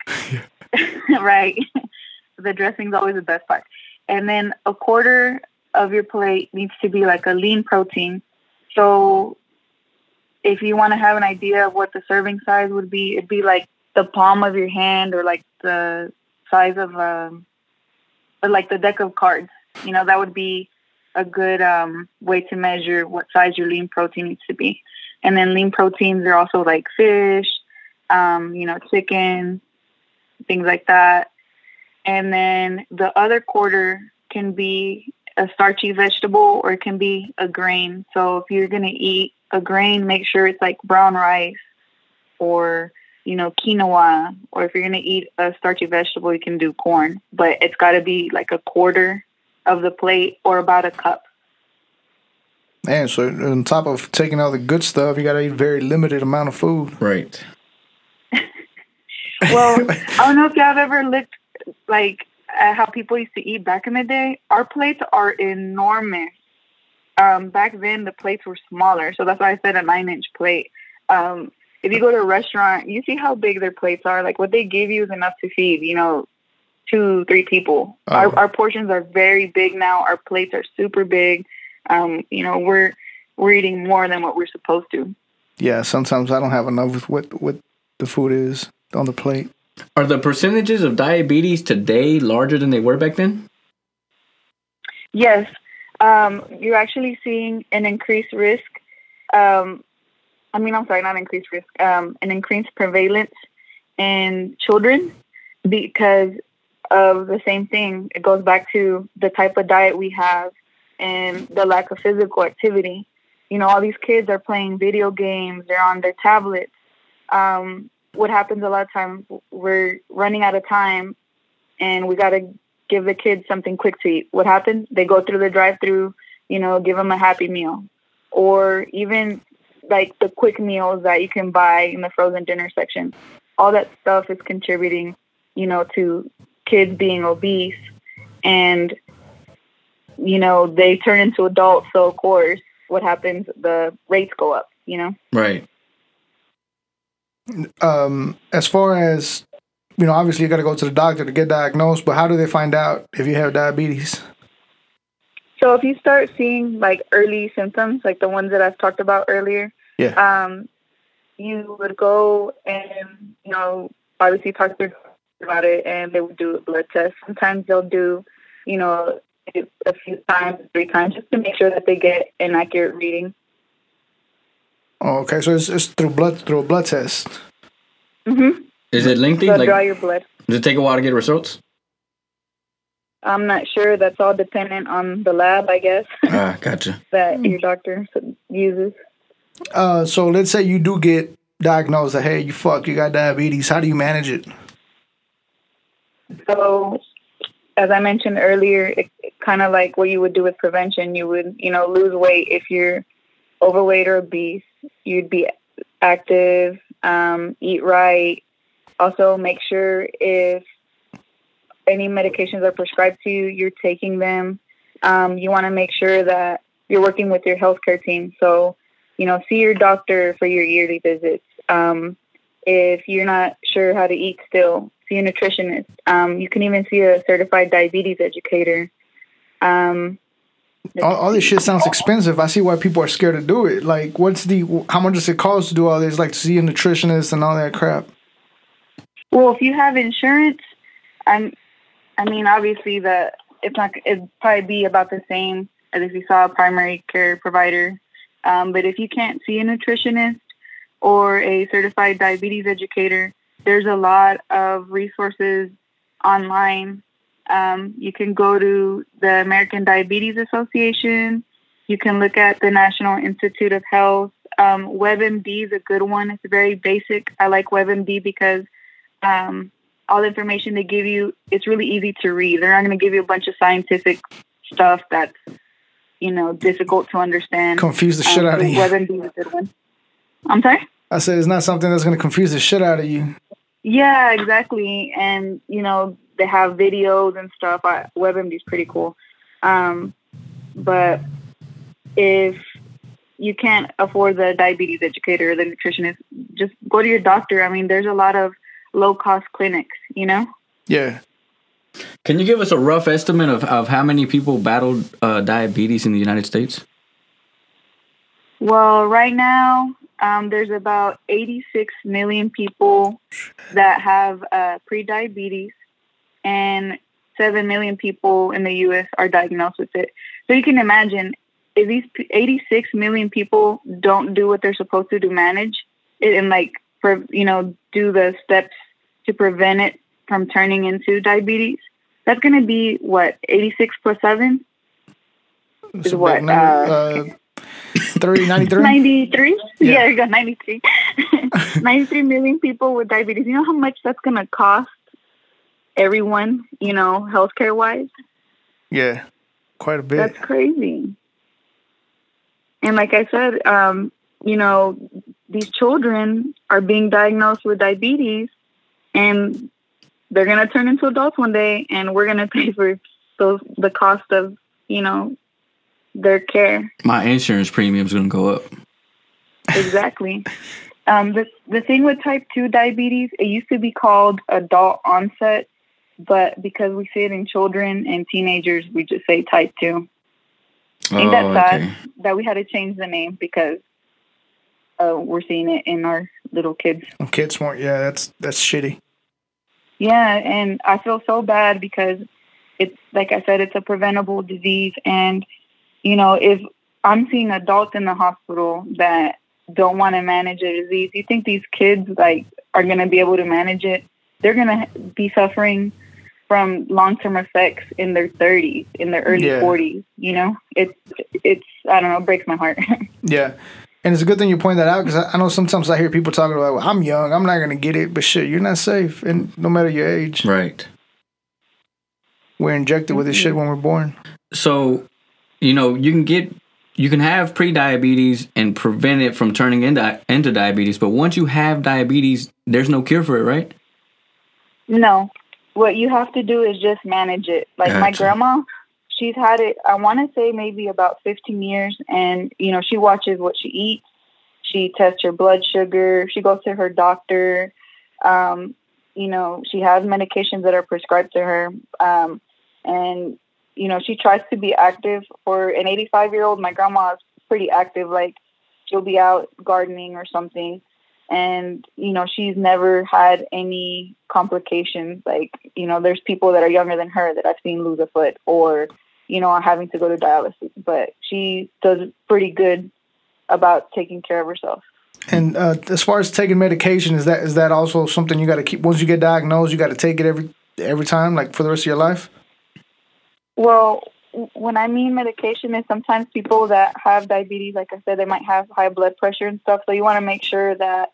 [1.20, 1.58] right,
[2.38, 3.64] the dressing's always the best part.
[4.08, 5.40] And then a quarter
[5.72, 8.22] of your plate needs to be like a lean protein.
[8.74, 9.36] So
[10.42, 13.28] if you want to have an idea of what the serving size would be, it'd
[13.28, 16.12] be like the palm of your hand or like the
[16.50, 17.46] size of um,
[18.42, 19.50] like the deck of cards.
[19.84, 20.68] You know, that would be
[21.14, 24.82] a good um, way to measure what size your lean protein needs to be.
[25.22, 27.46] And then lean proteins are also like fish,
[28.10, 29.60] um, you know, chicken,
[30.46, 31.30] things like that.
[32.04, 34.00] And then the other quarter
[34.30, 38.04] can be a starchy vegetable or it can be a grain.
[38.14, 41.54] So if you're going to eat a grain, make sure it's like brown rice
[42.38, 42.92] or,
[43.24, 44.36] you know, quinoa.
[44.52, 47.20] Or if you're going to eat a starchy vegetable, you can do corn.
[47.32, 49.24] But it's got to be like a quarter
[49.66, 51.24] of the plate or about a cup.
[52.84, 55.82] Man, so on top of taking all the good stuff, you gotta eat a very
[55.82, 57.00] limited amount of food.
[57.00, 57.42] Right.
[59.40, 61.34] Well, I don't know if y'all have ever looked
[61.88, 62.26] like
[62.58, 64.40] at how people used to eat back in the day.
[64.50, 66.30] Our plates are enormous.
[67.16, 70.70] Um, back then, the plates were smaller, so that's why I said a nine-inch plate.
[71.08, 74.22] Um, if you go to a restaurant, you see how big their plates are.
[74.22, 76.26] Like what they give you is enough to feed, you know,
[76.88, 77.98] two, three people.
[78.06, 78.16] Oh.
[78.16, 80.02] Our, our portions are very big now.
[80.02, 81.46] Our plates are super big.
[81.88, 82.92] Um, you know, we're
[83.36, 85.14] we're eating more than what we're supposed to.
[85.58, 87.56] Yeah, sometimes I don't have enough with what what
[87.98, 89.50] the food is on the plate.
[89.96, 93.48] Are the percentages of diabetes today larger than they were back then?
[95.12, 95.48] Yes,
[96.00, 98.70] um, you're actually seeing an increased risk.
[99.32, 99.84] Um,
[100.52, 103.32] I mean, I'm sorry, not increased risk, um, an increased prevalence
[103.98, 105.12] in children
[105.68, 106.32] because
[106.90, 108.10] of the same thing.
[108.14, 110.52] It goes back to the type of diet we have
[110.98, 113.06] and the lack of physical activity.
[113.48, 116.72] You know, all these kids are playing video games, they're on their tablets.
[117.28, 121.16] Um, what happens a lot of times, we're running out of time
[121.78, 122.52] and we got to
[122.88, 124.28] give the kids something quick to eat.
[124.30, 124.88] What happens?
[124.90, 126.14] They go through the drive through,
[126.48, 127.84] you know, give them a happy meal.
[128.30, 129.40] Or even
[129.88, 133.14] like the quick meals that you can buy in the frozen dinner section.
[133.58, 135.16] All that stuff is contributing,
[135.54, 136.30] you know, to
[136.64, 137.74] kids being obese
[138.42, 138.94] and
[140.22, 144.68] you know, they turn into adults, so of course what happens the rates go up,
[144.84, 145.14] you know.
[145.32, 145.66] Right.
[147.80, 149.44] Um, as far as
[149.96, 152.04] you know, obviously you got to go to the doctor to get diagnosed.
[152.04, 154.22] But how do they find out if you have diabetes?
[155.60, 159.26] So if you start seeing like early symptoms, like the ones that I've talked about
[159.28, 160.14] earlier, Yeah.
[160.44, 160.68] um,
[161.36, 164.92] you would go and you know obviously talk to your
[165.42, 167.14] about it, and they would do a blood test.
[167.26, 168.24] Sometimes they'll do,
[168.66, 169.20] you know,
[169.54, 172.94] a a few times, three times, just to make sure that they get an accurate
[172.94, 173.34] reading.
[175.00, 177.26] Oh, okay, so it's, it's through blood through a blood test.
[178.26, 178.62] Mm-hmm.
[178.92, 179.46] Is it lengthy?
[179.46, 180.24] They'll Like, draw your blood.
[180.46, 181.58] does it take a while to get results?
[183.22, 183.96] I'm not sure.
[183.96, 187.00] That's all dependent on the lab, I guess, Ah, gotcha.
[187.12, 188.06] that your doctor
[188.48, 188.92] uses.
[189.72, 193.68] Uh, so let's say you do get diagnosed that hey, you fuck, you got diabetes.
[193.68, 194.46] How do you manage it?
[196.46, 196.98] So,
[197.76, 201.14] as I mentioned earlier, it, kind of like what you would do with prevention.
[201.14, 203.04] You would, you know, lose weight if you're
[203.62, 204.62] overweight or obese.
[205.04, 205.48] You'd be
[206.00, 208.42] active, um, eat right.
[208.98, 210.64] Also, make sure if
[211.86, 214.58] any medications are prescribed to you, you're taking them.
[215.02, 218.34] Um, you want to make sure that you're working with your healthcare team.
[218.40, 218.76] So,
[219.16, 221.44] you know, see your doctor for your yearly visits.
[221.68, 222.16] Um,
[222.66, 225.86] if you're not sure how to eat still, see a nutritionist.
[226.06, 228.90] Um, you can even see a certified diabetes educator.
[229.62, 230.18] Um,
[231.02, 232.40] All, all this shit sounds expensive.
[232.40, 233.84] I see why people are scared to do it.
[233.84, 236.18] Like, what's the how much does it cost to do all this?
[236.18, 238.08] Like to see a nutritionist and all that crap.
[239.30, 240.60] well, if you have insurance,
[241.26, 241.52] I'm,
[242.18, 246.24] I mean, obviously the it's not it'd probably be about the same as if you
[246.26, 248.00] saw a primary care provider.
[248.44, 250.40] Um, but if you can't see a nutritionist
[251.00, 255.70] or a certified diabetes educator, there's a lot of resources
[256.24, 257.02] online.
[257.48, 261.44] Um, you can go to the American Diabetes Association.
[261.86, 264.32] You can look at the National Institute of Health.
[264.58, 266.30] Um, WebMD is a good one.
[266.30, 267.32] It's very basic.
[267.38, 268.64] I like WebMD because
[269.22, 269.72] um,
[270.08, 272.62] all the information they give you, it's really easy to read.
[272.62, 274.20] They're not going to give you a bunch of scientific
[274.64, 275.34] stuff that's,
[276.20, 277.78] you know, difficult to understand.
[277.78, 278.76] Confuse the shit Um, out of you.
[278.76, 279.70] WebMD is a good one.
[280.46, 280.86] I'm sorry?
[281.10, 283.34] I said it's not something that's gonna confuse the shit out of you.
[283.82, 285.12] Yeah, exactly.
[285.18, 287.82] And you know, they have videos and stuff.
[287.84, 289.14] I, WebMD is pretty cool.
[289.62, 290.14] Um,
[290.74, 291.20] but
[292.16, 292.56] if
[293.36, 296.16] you can't afford the diabetes educator or the nutritionist,
[296.54, 297.62] just go to your doctor.
[297.62, 298.54] I mean, there's a lot of
[298.94, 299.98] low cost clinics.
[300.14, 300.46] You know.
[300.86, 301.20] Yeah.
[302.24, 306.06] Can you give us a rough estimate of, of how many people battled uh, diabetes
[306.06, 306.84] in the United States?
[308.60, 313.20] Well, right now, um, there's about 86 million people
[313.72, 315.72] that have uh, pre-diabetes,
[316.50, 316.98] and
[317.36, 319.06] 7 million people in the U.S.
[319.16, 320.10] are diagnosed with it.
[320.46, 321.34] So you can imagine
[321.76, 325.84] if these 86 million people don't do what they're supposed to do, manage
[326.20, 328.74] it and like, for, you know, do the steps
[329.26, 331.78] to prevent it from turning into diabetes,
[332.26, 334.64] that's going to be what 86 plus 7
[335.94, 337.34] It's Is what, big number.
[337.56, 337.62] Uh,
[337.96, 338.82] 30, 93?
[338.82, 339.50] 93?
[339.80, 339.92] Yeah.
[339.92, 340.80] Yeah, you go, 93.
[341.80, 343.46] 93 million people with diabetes.
[343.46, 344.90] You know how much that's going to cost
[346.00, 348.08] everyone, you know, healthcare wise?
[348.90, 349.24] Yeah.
[349.78, 350.16] Quite a bit.
[350.16, 351.14] That's crazy.
[352.82, 354.10] And like I said, um,
[354.44, 354.98] you know,
[355.48, 358.48] these children are being diagnosed with diabetes
[359.14, 359.70] and
[360.30, 362.98] they're going to turn into adults one day and we're going to pay for
[363.38, 364.56] those the cost of,
[364.88, 365.36] you know,
[366.14, 366.92] their care.
[367.04, 368.62] My insurance premium's gonna go up.
[369.68, 370.44] exactly.
[371.06, 375.66] Um, the the thing with type two diabetes, it used to be called adult onset,
[376.26, 380.08] but because we see it in children and teenagers, we just say type two.
[381.12, 381.94] Ain't that Oh, sad okay.
[382.18, 383.78] that we had to change the name because
[384.98, 387.04] uh, we're seeing it in our little kids.
[387.30, 387.78] Kids smart.
[387.78, 388.98] Yeah, that's that's shitty.
[389.98, 392.20] Yeah, and I feel so bad because
[392.78, 395.44] it's like I said, it's a preventable disease, and
[396.02, 396.60] you know, if
[397.02, 399.36] I'm seeing adults in the hospital that
[399.72, 403.20] don't want to manage a disease, you think these kids like are going to be
[403.20, 404.04] able to manage it?
[404.40, 405.92] They're going to be suffering
[406.50, 409.60] from long-term effects in their 30s, in their early Yeah.
[409.60, 410.02] 40s.
[410.16, 410.92] You know, it's
[411.44, 412.76] it's I don't know, it breaks my heart.
[413.22, 413.52] Yeah.
[414.02, 415.96] And it's a good thing you point that out because I, I know sometimes I
[415.96, 418.48] hear people talking about, well, I'm young, I'm not going to get it, but shit,
[418.48, 419.22] you're not safe.
[419.22, 420.88] And no matter your age, Right.
[422.58, 423.42] we're injected with this mm-hmm.
[423.42, 424.16] shit when we're born.
[424.52, 425.06] So,
[425.60, 426.52] you know, you can get
[426.96, 431.46] you can have pre-diabetes and prevent it from turning into into diabetes, but once you
[431.46, 433.72] have diabetes, there's no cure for it, right?
[434.88, 435.30] No.
[435.74, 437.68] What you have to do is just manage it.
[437.78, 438.62] Like my grandma,
[439.08, 442.96] she's had it I want to say maybe about 15 years and you know, she
[442.96, 444.06] watches what she eats.
[444.62, 447.72] She tests her blood sugar, she goes to her doctor.
[448.24, 448.74] Um,
[449.14, 451.70] you know, she has medications that are prescribed to her.
[451.98, 452.40] Um,
[452.84, 453.38] and
[453.74, 456.60] you know, she tries to be active for an 85-year-old.
[456.60, 457.18] My grandma is
[457.48, 458.36] pretty active like
[458.86, 460.80] she'll be out gardening or something
[461.30, 466.68] and you know she's never had any complications like you know there's people that are
[466.70, 468.88] younger than her that i've seen lose a foot or
[469.28, 472.90] you know are having to go to dialysis but she does pretty good
[473.48, 474.82] about taking care of herself
[475.30, 478.56] And uh, as far as taking medication, is that is that also something you got
[478.56, 478.80] to keep?
[478.80, 481.68] Once you get diagnosed, you got to take it every every time, like for the
[481.68, 482.30] rest of your life.
[483.56, 484.02] well
[484.54, 488.44] when i mean medication is sometimes people that have diabetes like i said they might
[488.44, 491.10] have high blood pressure and stuff so you want to make sure that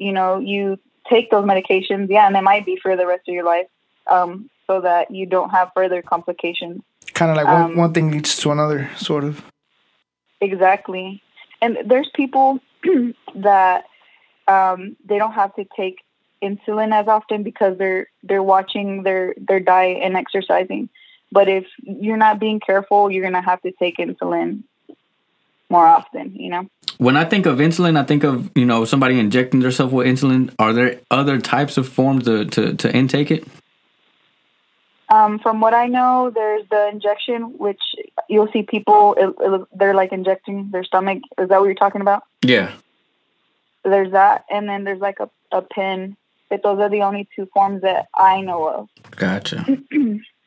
[0.00, 0.78] you know you
[1.08, 3.66] take those medications yeah and they might be for the rest of your life
[4.10, 6.82] um, so that you don't have further complications
[7.14, 9.44] Kind of like one, Um, one thing leads to another, sort of.
[10.40, 11.22] Exactly.
[11.60, 12.60] And there's people
[13.34, 13.84] that
[14.48, 15.98] um, they don't have to take
[16.42, 20.88] insulin as often because they're they're watching their their diet and exercising.
[21.30, 24.62] But if you're not being careful, you're gonna have to take insulin
[25.68, 26.34] more often.
[26.36, 26.70] You know.
[27.00, 30.54] When I think of insulin, I think of you know somebody injecting themselves with insulin.
[30.58, 33.48] Are there other types of forms to to, to intake it?
[35.08, 37.80] Um, from what I know, there's the injection, which
[38.28, 41.22] you'll see people it, it, they're like injecting their stomach.
[41.38, 42.24] Is that what you're talking about?
[42.42, 42.70] Yeah.
[43.82, 46.18] There's that, and then there's like a, a pin.
[46.50, 48.88] But those are the only two forms that I know of.
[49.16, 49.64] Gotcha.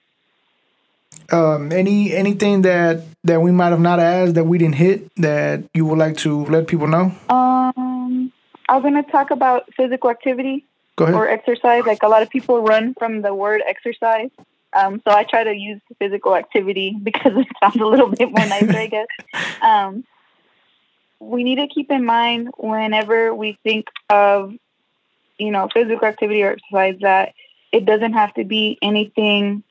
[1.32, 5.64] Um, any anything that that we might have not asked that we didn't hit that
[5.74, 7.12] you would like to let people know?
[7.30, 8.32] Um,
[8.68, 10.66] I was going to talk about physical activity
[10.98, 11.86] or exercise.
[11.86, 14.30] Like a lot of people run from the word exercise.
[14.74, 18.46] Um, so I try to use physical activity because it sounds a little bit more
[18.46, 19.08] nicer, I guess.
[19.62, 20.04] Um,
[21.22, 24.54] we need to keep in mind whenever we think of,
[25.38, 27.34] you know, physical activity or exercise that
[27.72, 29.64] it doesn't have to be anything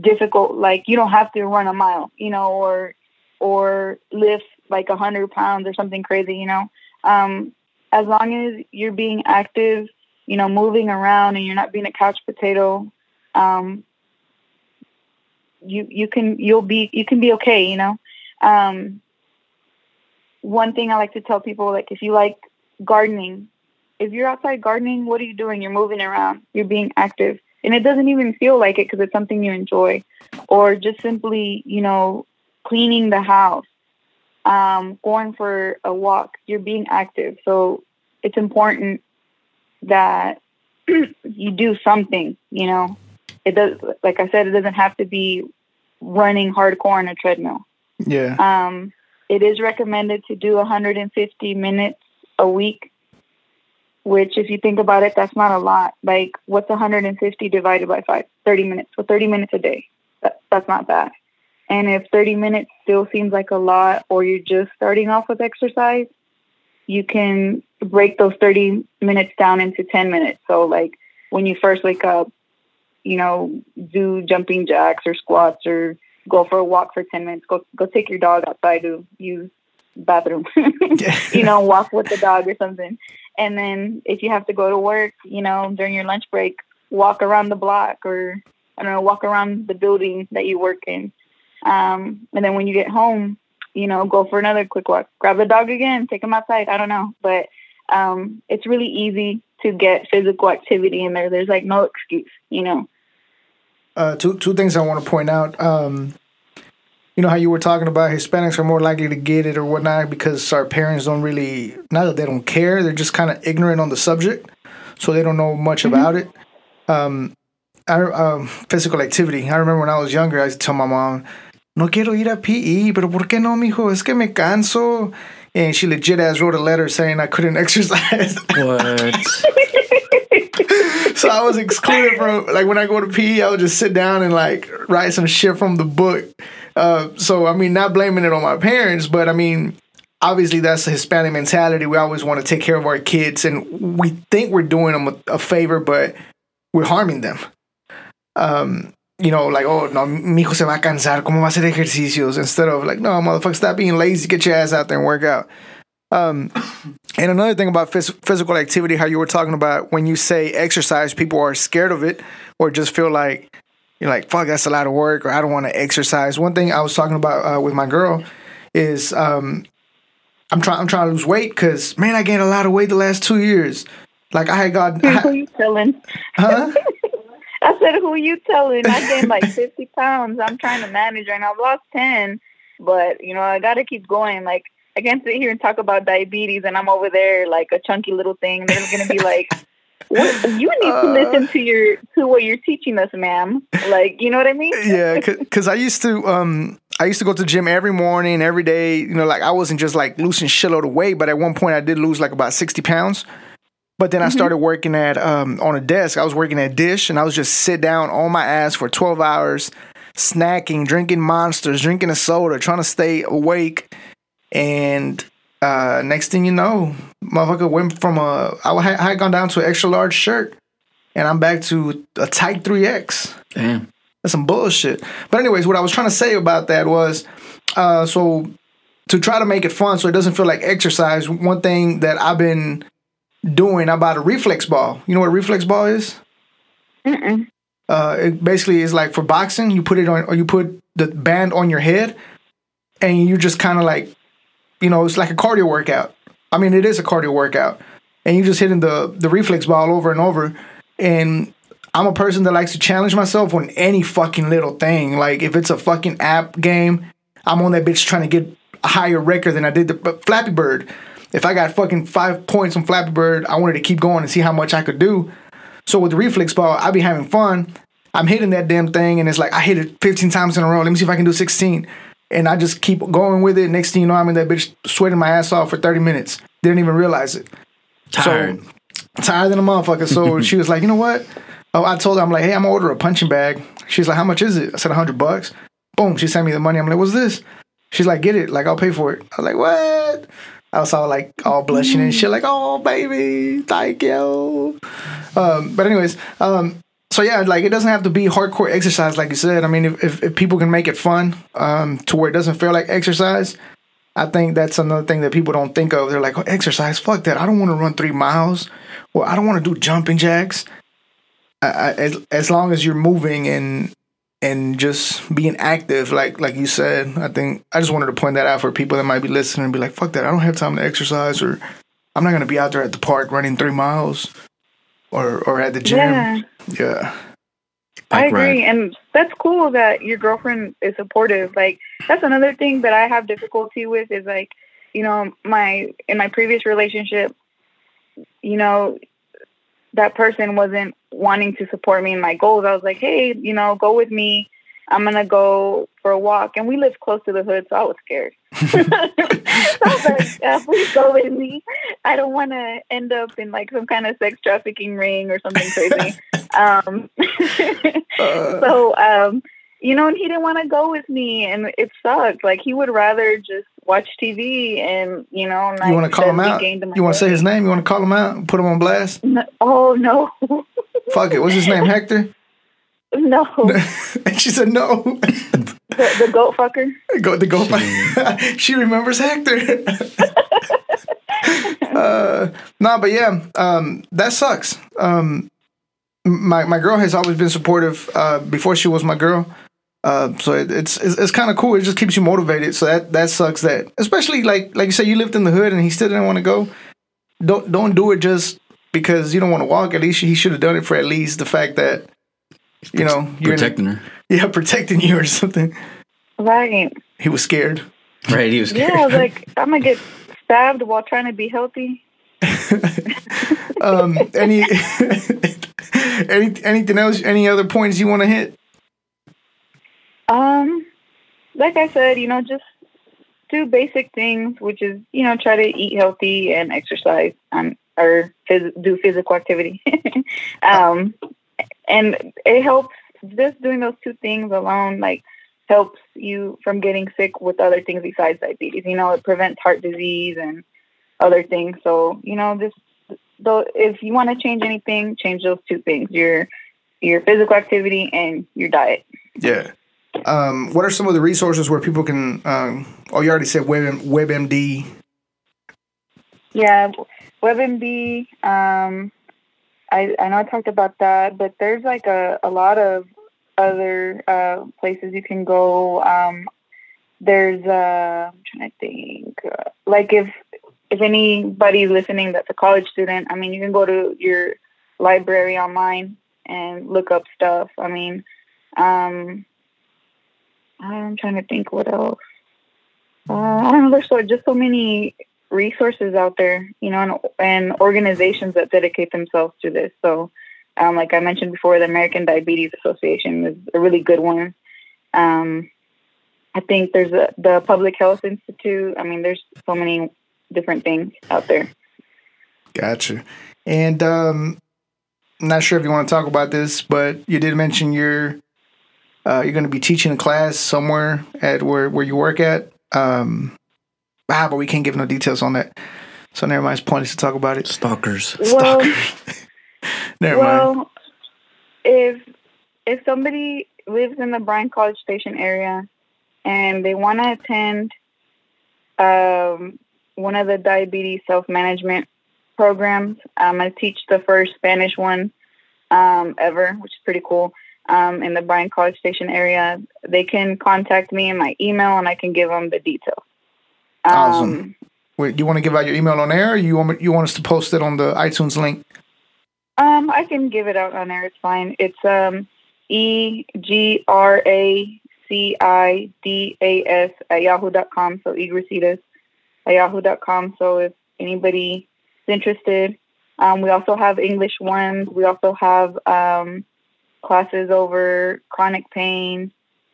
[0.00, 0.56] difficult.
[0.56, 2.94] Like you don't have to run a mile, you know, or
[3.38, 6.70] or lift like a hundred pounds or something crazy, you know.
[7.04, 7.52] Um,
[7.92, 9.88] as long as you're being active,
[10.26, 12.90] you know, moving around and you're not being a couch potato,
[13.34, 13.84] um,
[15.64, 17.98] you you can you'll be you can be okay, you know.
[18.40, 19.00] Um,
[20.42, 22.36] one thing I like to tell people, like if you like
[22.84, 23.48] gardening,
[23.98, 25.62] if you're outside gardening, what are you doing?
[25.62, 29.12] You're moving around, you're being active, and it doesn't even feel like it because it's
[29.12, 30.02] something you enjoy,
[30.48, 32.26] or just simply, you know,
[32.64, 33.66] cleaning the house,
[34.44, 37.38] um, going for a walk, you're being active.
[37.44, 37.82] So
[38.22, 39.02] it's important
[39.82, 40.40] that
[40.88, 42.96] you do something, you know.
[43.44, 45.44] It does like I said, it doesn't have to be
[46.00, 47.60] running hardcore on a treadmill.
[47.98, 48.36] Yeah.
[48.38, 48.92] Um,
[49.28, 51.98] it is recommended to do 150 minutes
[52.38, 52.92] a week,
[54.06, 55.94] which, if you think about it, that's not a lot.
[56.04, 58.26] Like, what's 150 divided by five?
[58.44, 58.90] 30 minutes.
[58.94, 59.88] So 30 minutes a day.
[60.22, 61.10] That, that's not bad.
[61.68, 65.40] And if 30 minutes still seems like a lot, or you're just starting off with
[65.40, 66.06] exercise,
[66.86, 70.38] you can break those 30 minutes down into 10 minutes.
[70.46, 70.92] So, like,
[71.30, 72.30] when you first wake up,
[73.02, 75.96] you know, do jumping jacks or squats or
[76.28, 77.46] go for a walk for 10 minutes.
[77.48, 79.50] Go go take your dog outside to use
[79.96, 80.44] bathroom.
[81.32, 82.98] you know, walk with the dog or something.
[83.38, 86.60] And then if you have to go to work, you know, during your lunch break,
[86.90, 88.42] walk around the block or
[88.78, 91.12] I don't know, walk around the building that you work in.
[91.64, 93.38] Um, and then when you get home,
[93.74, 95.08] you know, go for another quick walk.
[95.18, 96.68] Grab the dog again, take him outside.
[96.68, 97.48] I don't know, but
[97.88, 101.30] um, it's really easy to get physical activity in there.
[101.30, 102.88] There's like no excuse, you know.
[103.96, 105.60] uh, two two things I want to point out.
[105.60, 106.14] Um,
[107.16, 109.64] you know how you were talking about Hispanics are more likely to get it or
[109.64, 113.44] whatnot because our parents don't really not that they don't care, they're just kind of
[113.46, 114.50] ignorant on the subject,
[114.98, 116.28] so they don't know much about it.
[116.88, 117.32] Um,
[117.88, 119.48] I, um, physical activity.
[119.48, 121.24] I remember when I was younger, I used to tell my mom,
[121.74, 123.90] "No quiero ir a PE, pero por qué no, mijo?
[123.90, 125.12] Es que me canso."
[125.54, 128.36] And she legit ass wrote a letter saying I couldn't exercise.
[128.56, 129.14] What?
[131.16, 133.94] so I was excluded from like when I go to PE, I would just sit
[133.94, 136.26] down and like write some shit from the book.
[136.76, 139.76] Uh, so I mean, not blaming it on my parents, but I mean,
[140.20, 141.86] obviously that's a Hispanic mentality.
[141.86, 145.08] We always want to take care of our kids, and we think we're doing them
[145.08, 146.14] a, a favor, but
[146.72, 147.38] we're harming them.
[148.36, 151.48] Um, you know, like, oh, no, mi hijo se va a cansar, ¿cómo va a
[151.48, 152.36] hacer ejercicios?
[152.36, 155.22] Instead of like, no, motherfucker, stop being lazy, get your ass out there and work
[155.24, 155.48] out.
[156.10, 156.52] Um,
[157.16, 160.52] and another thing about phys- physical activity, how you were talking about when you say
[160.52, 162.20] exercise, people are scared of it
[162.58, 163.48] or just feel like
[164.00, 166.38] you're like, fuck, that's a lot of work, or I don't want to exercise.
[166.38, 168.22] One thing I was talking about uh, with my girl
[168.74, 169.64] is um,
[170.50, 172.88] I'm trying I'm trying to lose weight because man, I gained a lot of weight
[172.88, 173.84] the last two years.
[174.32, 176.00] Like I had got, who you telling?
[176.34, 176.72] huh?
[177.62, 178.86] I said, who you telling?
[178.86, 180.38] I gained like 50 pounds.
[180.40, 181.52] I'm trying to manage right now.
[181.52, 182.38] I've lost 10,
[182.78, 184.44] but you know, I got to keep going.
[184.44, 184.64] Like,
[184.96, 188.12] I can't sit here and talk about diabetes and I'm over there like a chunky
[188.12, 188.66] little thing.
[188.66, 189.48] They're going to be like,
[190.08, 190.50] what?
[190.60, 193.66] you need to listen to your, to what you're teaching us, ma'am.
[193.88, 194.72] Like, you know what I mean?
[194.84, 198.40] yeah, because I used to um I used to go to the gym every morning,
[198.40, 198.98] every day.
[198.98, 201.74] You know, like I wasn't just like losing shitload of weight, but at one point
[201.74, 203.24] I did lose like about sixty pounds.
[203.98, 206.18] But then I started working at um on a desk.
[206.18, 208.88] I was working at Dish, and I was just sit down on my ass for
[208.88, 209.70] twelve hours,
[210.14, 213.94] snacking, drinking monsters, drinking a soda, trying to stay awake.
[214.52, 215.24] And
[215.62, 216.94] uh next thing you know,
[217.24, 220.54] motherfucker went from a I had, gone down to an extra large shirt,
[221.14, 223.34] and I'm back to a tight three X.
[223.50, 223.92] Damn.
[224.22, 225.02] That's some bullshit.
[225.30, 227.24] But anyways, what I was trying to say about that was,
[227.76, 228.50] uh, so
[229.08, 231.28] to try to make it fun, so it doesn't feel like exercise.
[231.28, 232.84] One thing that I've been
[233.44, 235.00] doing, I bought a reflex ball.
[235.06, 236.16] You know what a reflex ball is?
[237.04, 237.46] Mm-mm.
[237.88, 239.70] Uh, it basically is like for boxing.
[239.70, 242.16] You put it on, or you put the band on your head,
[243.00, 244.12] and you just kind of like,
[244.80, 246.14] you know, it's like a cardio workout.
[246.52, 247.80] I mean, it is a cardio workout,
[248.24, 250.54] and you're just hitting the the reflex ball over and over.
[250.98, 251.52] And
[251.94, 255.16] I'm a person that likes to challenge myself on any fucking little thing.
[255.16, 257.06] Like if it's a fucking app game,
[257.44, 260.50] I'm on that bitch trying to get a higher record than I did the Flappy
[260.50, 260.92] Bird.
[261.32, 264.30] If I got fucking five points on Flappy Bird, I wanted to keep going and
[264.30, 265.30] see how much I could do.
[265.86, 267.72] So with the reflex ball, I be having fun.
[268.14, 270.68] I'm hitting that damn thing, and it's like I hit it 15 times in a
[270.68, 270.82] row.
[270.82, 271.86] Let me see if I can do 16.
[272.30, 273.68] And I just keep going with it.
[273.68, 276.38] Next thing you know, I'm in that bitch sweating my ass off for 30 minutes.
[276.62, 277.48] Didn't even realize it.
[278.10, 278.64] Tired.
[278.64, 278.70] So
[279.22, 280.08] tired than a motherfucker.
[280.08, 281.26] So she was like, you know what?
[281.74, 283.62] Oh, I told her, I'm like, hey, I'm gonna order a punching bag.
[283.86, 284.74] She's like, how much is it?
[284.74, 285.52] I said, hundred bucks.
[285.96, 286.16] Boom.
[286.16, 286.78] She sent me the money.
[286.78, 287.42] I'm like, what's this?
[287.92, 288.50] She's like, get it.
[288.50, 289.22] Like, I'll pay for it.
[289.32, 290.26] I was like, what?
[290.72, 294.78] I was all like, all blushing and shit, like, oh, baby, thank you.
[295.36, 296.76] Um, but anyways, um,
[297.16, 299.64] so yeah, like it doesn't have to be hardcore exercise, like you said.
[299.64, 302.56] I mean, if, if, if people can make it fun um, to where it doesn't
[302.56, 303.56] feel like exercise,
[304.14, 306.10] I think that's another thing that people don't think of.
[306.10, 307.38] They're like, oh, exercise, fuck that.
[307.38, 308.68] I don't want to run three miles,
[309.14, 310.66] or I don't want to do jumping jacks.
[311.62, 313.94] I, I, as, as long as you're moving and
[314.42, 318.34] and just being active, like like you said, I think I just wanted to point
[318.34, 320.26] that out for people that might be listening and be like, fuck that.
[320.26, 321.58] I don't have time to exercise, or
[322.14, 324.34] I'm not gonna be out there at the park running three miles,
[325.16, 325.98] or or at the gym.
[325.98, 326.40] Yeah.
[326.68, 327.16] yeah.
[328.10, 328.68] I agree, ride.
[328.68, 331.56] and that's cool that your girlfriend is supportive.
[331.56, 334.52] Like that's another thing that I have difficulty with is like,
[334.92, 337.34] you know, my in my previous relationship,
[338.42, 338.98] you know,
[339.94, 342.64] that person wasn't wanting to support me in my goals.
[342.64, 344.50] I was like, hey, you know, go with me.
[344.88, 347.82] I'm gonna go for a walk, and we live close to the hood, so I
[347.82, 348.34] was scared.
[348.52, 351.64] I was like, uh, please go with me.
[352.04, 355.40] I don't want to end up in like some kind of sex trafficking ring or
[355.40, 356.18] something crazy.
[356.56, 358.00] um, Uh,
[358.60, 359.42] so, um,
[359.80, 362.42] you know, and he didn't want to go with me, and it sucked.
[362.42, 366.30] Like he would rather just watch TV, and you know, and you want to call
[366.30, 366.60] him out?
[366.60, 367.64] gained in my You want to say his name?
[367.64, 368.46] You want to call him out?
[368.48, 369.22] Put him on blast?
[369.22, 370.30] No, oh no,
[371.12, 371.40] Fuck it.
[371.40, 371.84] What's his name?
[371.84, 372.34] Hector?
[373.20, 373.46] No,
[374.26, 375.02] and she said no.
[375.02, 376.92] the, the goat fucker.
[377.20, 378.38] go the go fight.
[378.60, 379.84] she remembers Hector.
[381.96, 382.48] uh,
[382.80, 384.78] no, but yeah, um, that sucks.
[384.98, 385.50] Um,
[386.24, 388.10] my my girl has always been supportive.
[388.14, 389.46] Uh, before she was my girl,
[390.04, 391.74] uh, so it, it's it's, it's kind of cool.
[391.74, 392.74] It just keeps you motivated.
[392.74, 393.62] So that that sucks.
[393.62, 396.26] That especially like like you said, you lived in the hood and he still didn't
[396.26, 396.68] want to go.
[397.44, 398.58] Don't don't do it just
[398.92, 399.94] because you don't want to walk.
[399.94, 402.08] At least he should have done it for at least the fact that
[402.92, 404.02] you know you're in Protecting her.
[404.28, 405.76] yeah protecting you or something.
[406.38, 406.92] Right.
[407.18, 407.82] He was scared.
[408.30, 408.92] Right, he was scared.
[408.92, 409.98] Yeah, I was like, I'm gonna get
[410.44, 412.04] stabbed while trying to be healthy.
[413.78, 414.62] Um, any,
[416.28, 417.22] any, anything else?
[417.22, 418.58] Any other points you want to hit?
[420.28, 420.86] Um,
[421.54, 422.64] like I said, you know, just
[423.50, 428.32] do basic things, which is you know try to eat healthy and exercise, um, or
[428.48, 429.82] phys- do physical activity.
[430.62, 431.14] um,
[431.88, 432.94] and it helps.
[433.34, 435.24] Just doing those two things alone, like
[435.68, 438.84] helps you from getting sick with other things besides diabetes.
[438.84, 440.62] You know, it prevents heart disease and
[441.18, 441.78] other things.
[441.82, 442.76] So you know, just
[443.40, 446.48] though if you want to change anything, change those two things: your
[447.00, 449.04] your physical activity and your diet.
[449.38, 449.72] Yeah.
[450.24, 452.40] Um, what are some of the resources where people can?
[452.44, 454.86] Um, oh, you already said Web WebMD.
[456.52, 456.90] Yeah,
[457.42, 458.26] WebMD.
[458.42, 459.12] Um,
[459.90, 463.06] I I know I talked about that, but there's like a, a lot of
[463.58, 466.02] other uh, places you can go.
[466.02, 466.48] Um,
[467.20, 469.38] there's uh, I'm trying to think.
[469.44, 470.28] Uh, like if
[470.90, 474.54] if anybody's listening that's a college student, I mean, you can go to your
[474.98, 477.70] library online and look up stuff.
[477.78, 478.24] I mean,
[478.76, 479.44] um,
[480.80, 482.18] I'm trying to think what else.
[483.28, 483.90] Uh, I don't know.
[483.90, 485.16] There's so just so many
[485.50, 489.92] resources out there, you know, and, and organizations that dedicate themselves to this.
[490.02, 490.30] So,
[490.76, 494.54] um, like I mentioned before, the American Diabetes Association is a really good one.
[495.14, 495.70] Um,
[496.54, 498.94] I think there's a, the Public Health Institute.
[498.98, 500.10] I mean, there's so many
[500.52, 501.68] different things out there.
[502.74, 503.24] Gotcha.
[503.64, 504.58] And um,
[505.40, 508.36] I'm not sure if you want to talk about this, but you did mention you're
[509.26, 512.72] uh, you're going to be teaching a class somewhere at where where you work at.
[512.92, 513.56] Um,
[514.28, 515.78] ah, but we can't give no details on that.
[516.32, 516.78] So never mind.
[516.78, 517.66] It's pointless to talk about it.
[517.66, 518.36] Stalkers.
[518.38, 518.80] Well,
[520.20, 520.76] Never mind.
[520.76, 520.90] well,
[521.84, 522.22] if
[522.86, 525.88] if somebody lives in the Bryan College Station area
[526.44, 527.92] and they want to attend
[528.98, 529.78] um,
[530.14, 532.08] one of the diabetes self management
[532.56, 535.32] programs, um, I teach the first Spanish one
[535.90, 537.52] um, ever, which is pretty cool.
[537.88, 542.08] Um, in the Bryan College Station area, they can contact me in my email, and
[542.08, 543.22] I can give them the details.
[544.06, 544.76] Um, Awesome.
[545.18, 546.52] Wait, you want to give out your email on air?
[546.52, 548.84] Or you want you want us to post it on the iTunes link?
[549.78, 551.24] Um, I can give it out on there.
[551.24, 551.74] It's fine.
[551.78, 552.46] It's um
[552.88, 558.20] E G R A C I D A S at yahoo.com.
[558.24, 558.98] So egresitas
[559.66, 560.54] at yahoo.com.
[560.58, 561.88] So if anybody
[562.26, 562.98] is interested,
[563.38, 565.08] um, we also have English ones.
[565.08, 566.64] We also have um,
[567.22, 569.52] classes over chronic pain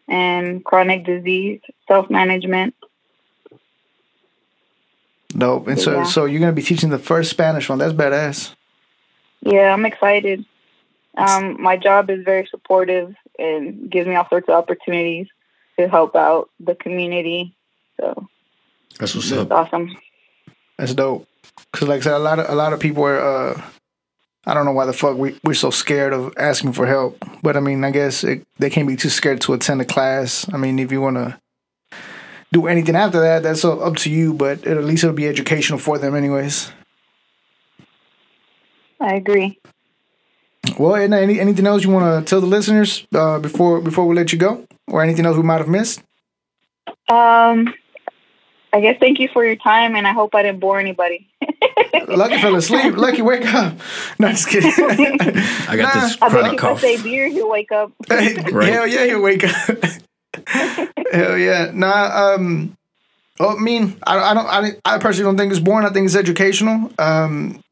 [0.08, 2.74] and chronic disease, self management.
[5.42, 5.66] Nope.
[5.68, 6.02] And so Yeah.
[6.04, 7.78] so you're going to be teaching the first Spanish one.
[7.78, 8.54] That's badass.
[9.40, 10.44] Yeah, I'm excited.
[11.16, 15.26] Um, my job is very supportive and gives me all sorts of opportunities
[15.78, 17.54] to help out the community.
[17.98, 18.28] So
[18.98, 19.50] That's what's it's up.
[19.50, 19.96] awesome.
[20.78, 21.26] That's dope.
[21.72, 23.18] Cause like I said, a lot of a lot of people are.
[23.20, 23.62] Uh,
[24.46, 27.18] I don't know why the fuck we we're so scared of asking for help.
[27.42, 30.46] But I mean, I guess it, they can't be too scared to attend a class.
[30.52, 31.38] I mean, if you want to
[32.52, 34.34] do anything after that, that's up up to you.
[34.34, 36.70] But at least it'll be educational for them, anyways.
[39.00, 39.58] I agree.
[40.78, 44.14] Well, and any anything else you want to tell the listeners uh, before before we
[44.14, 46.02] let you go, or anything else we might have missed?
[47.08, 47.74] Um,
[48.72, 51.28] I guess thank you for your time, and I hope I didn't bore anybody.
[52.08, 52.96] Lucky fell asleep.
[52.96, 53.74] Lucky, wake up.
[54.18, 54.70] No, just kidding.
[54.78, 57.92] I got this I bet chronic if I say beer, he'll wake up.
[58.08, 59.78] Hell yeah, he'll wake up.
[60.46, 61.70] Hell yeah.
[61.72, 62.76] Nah, um,
[63.38, 65.86] well, I mean, I, I don't, I, I personally don't think it's boring.
[65.86, 66.90] I think it's educational.
[66.98, 67.62] Um,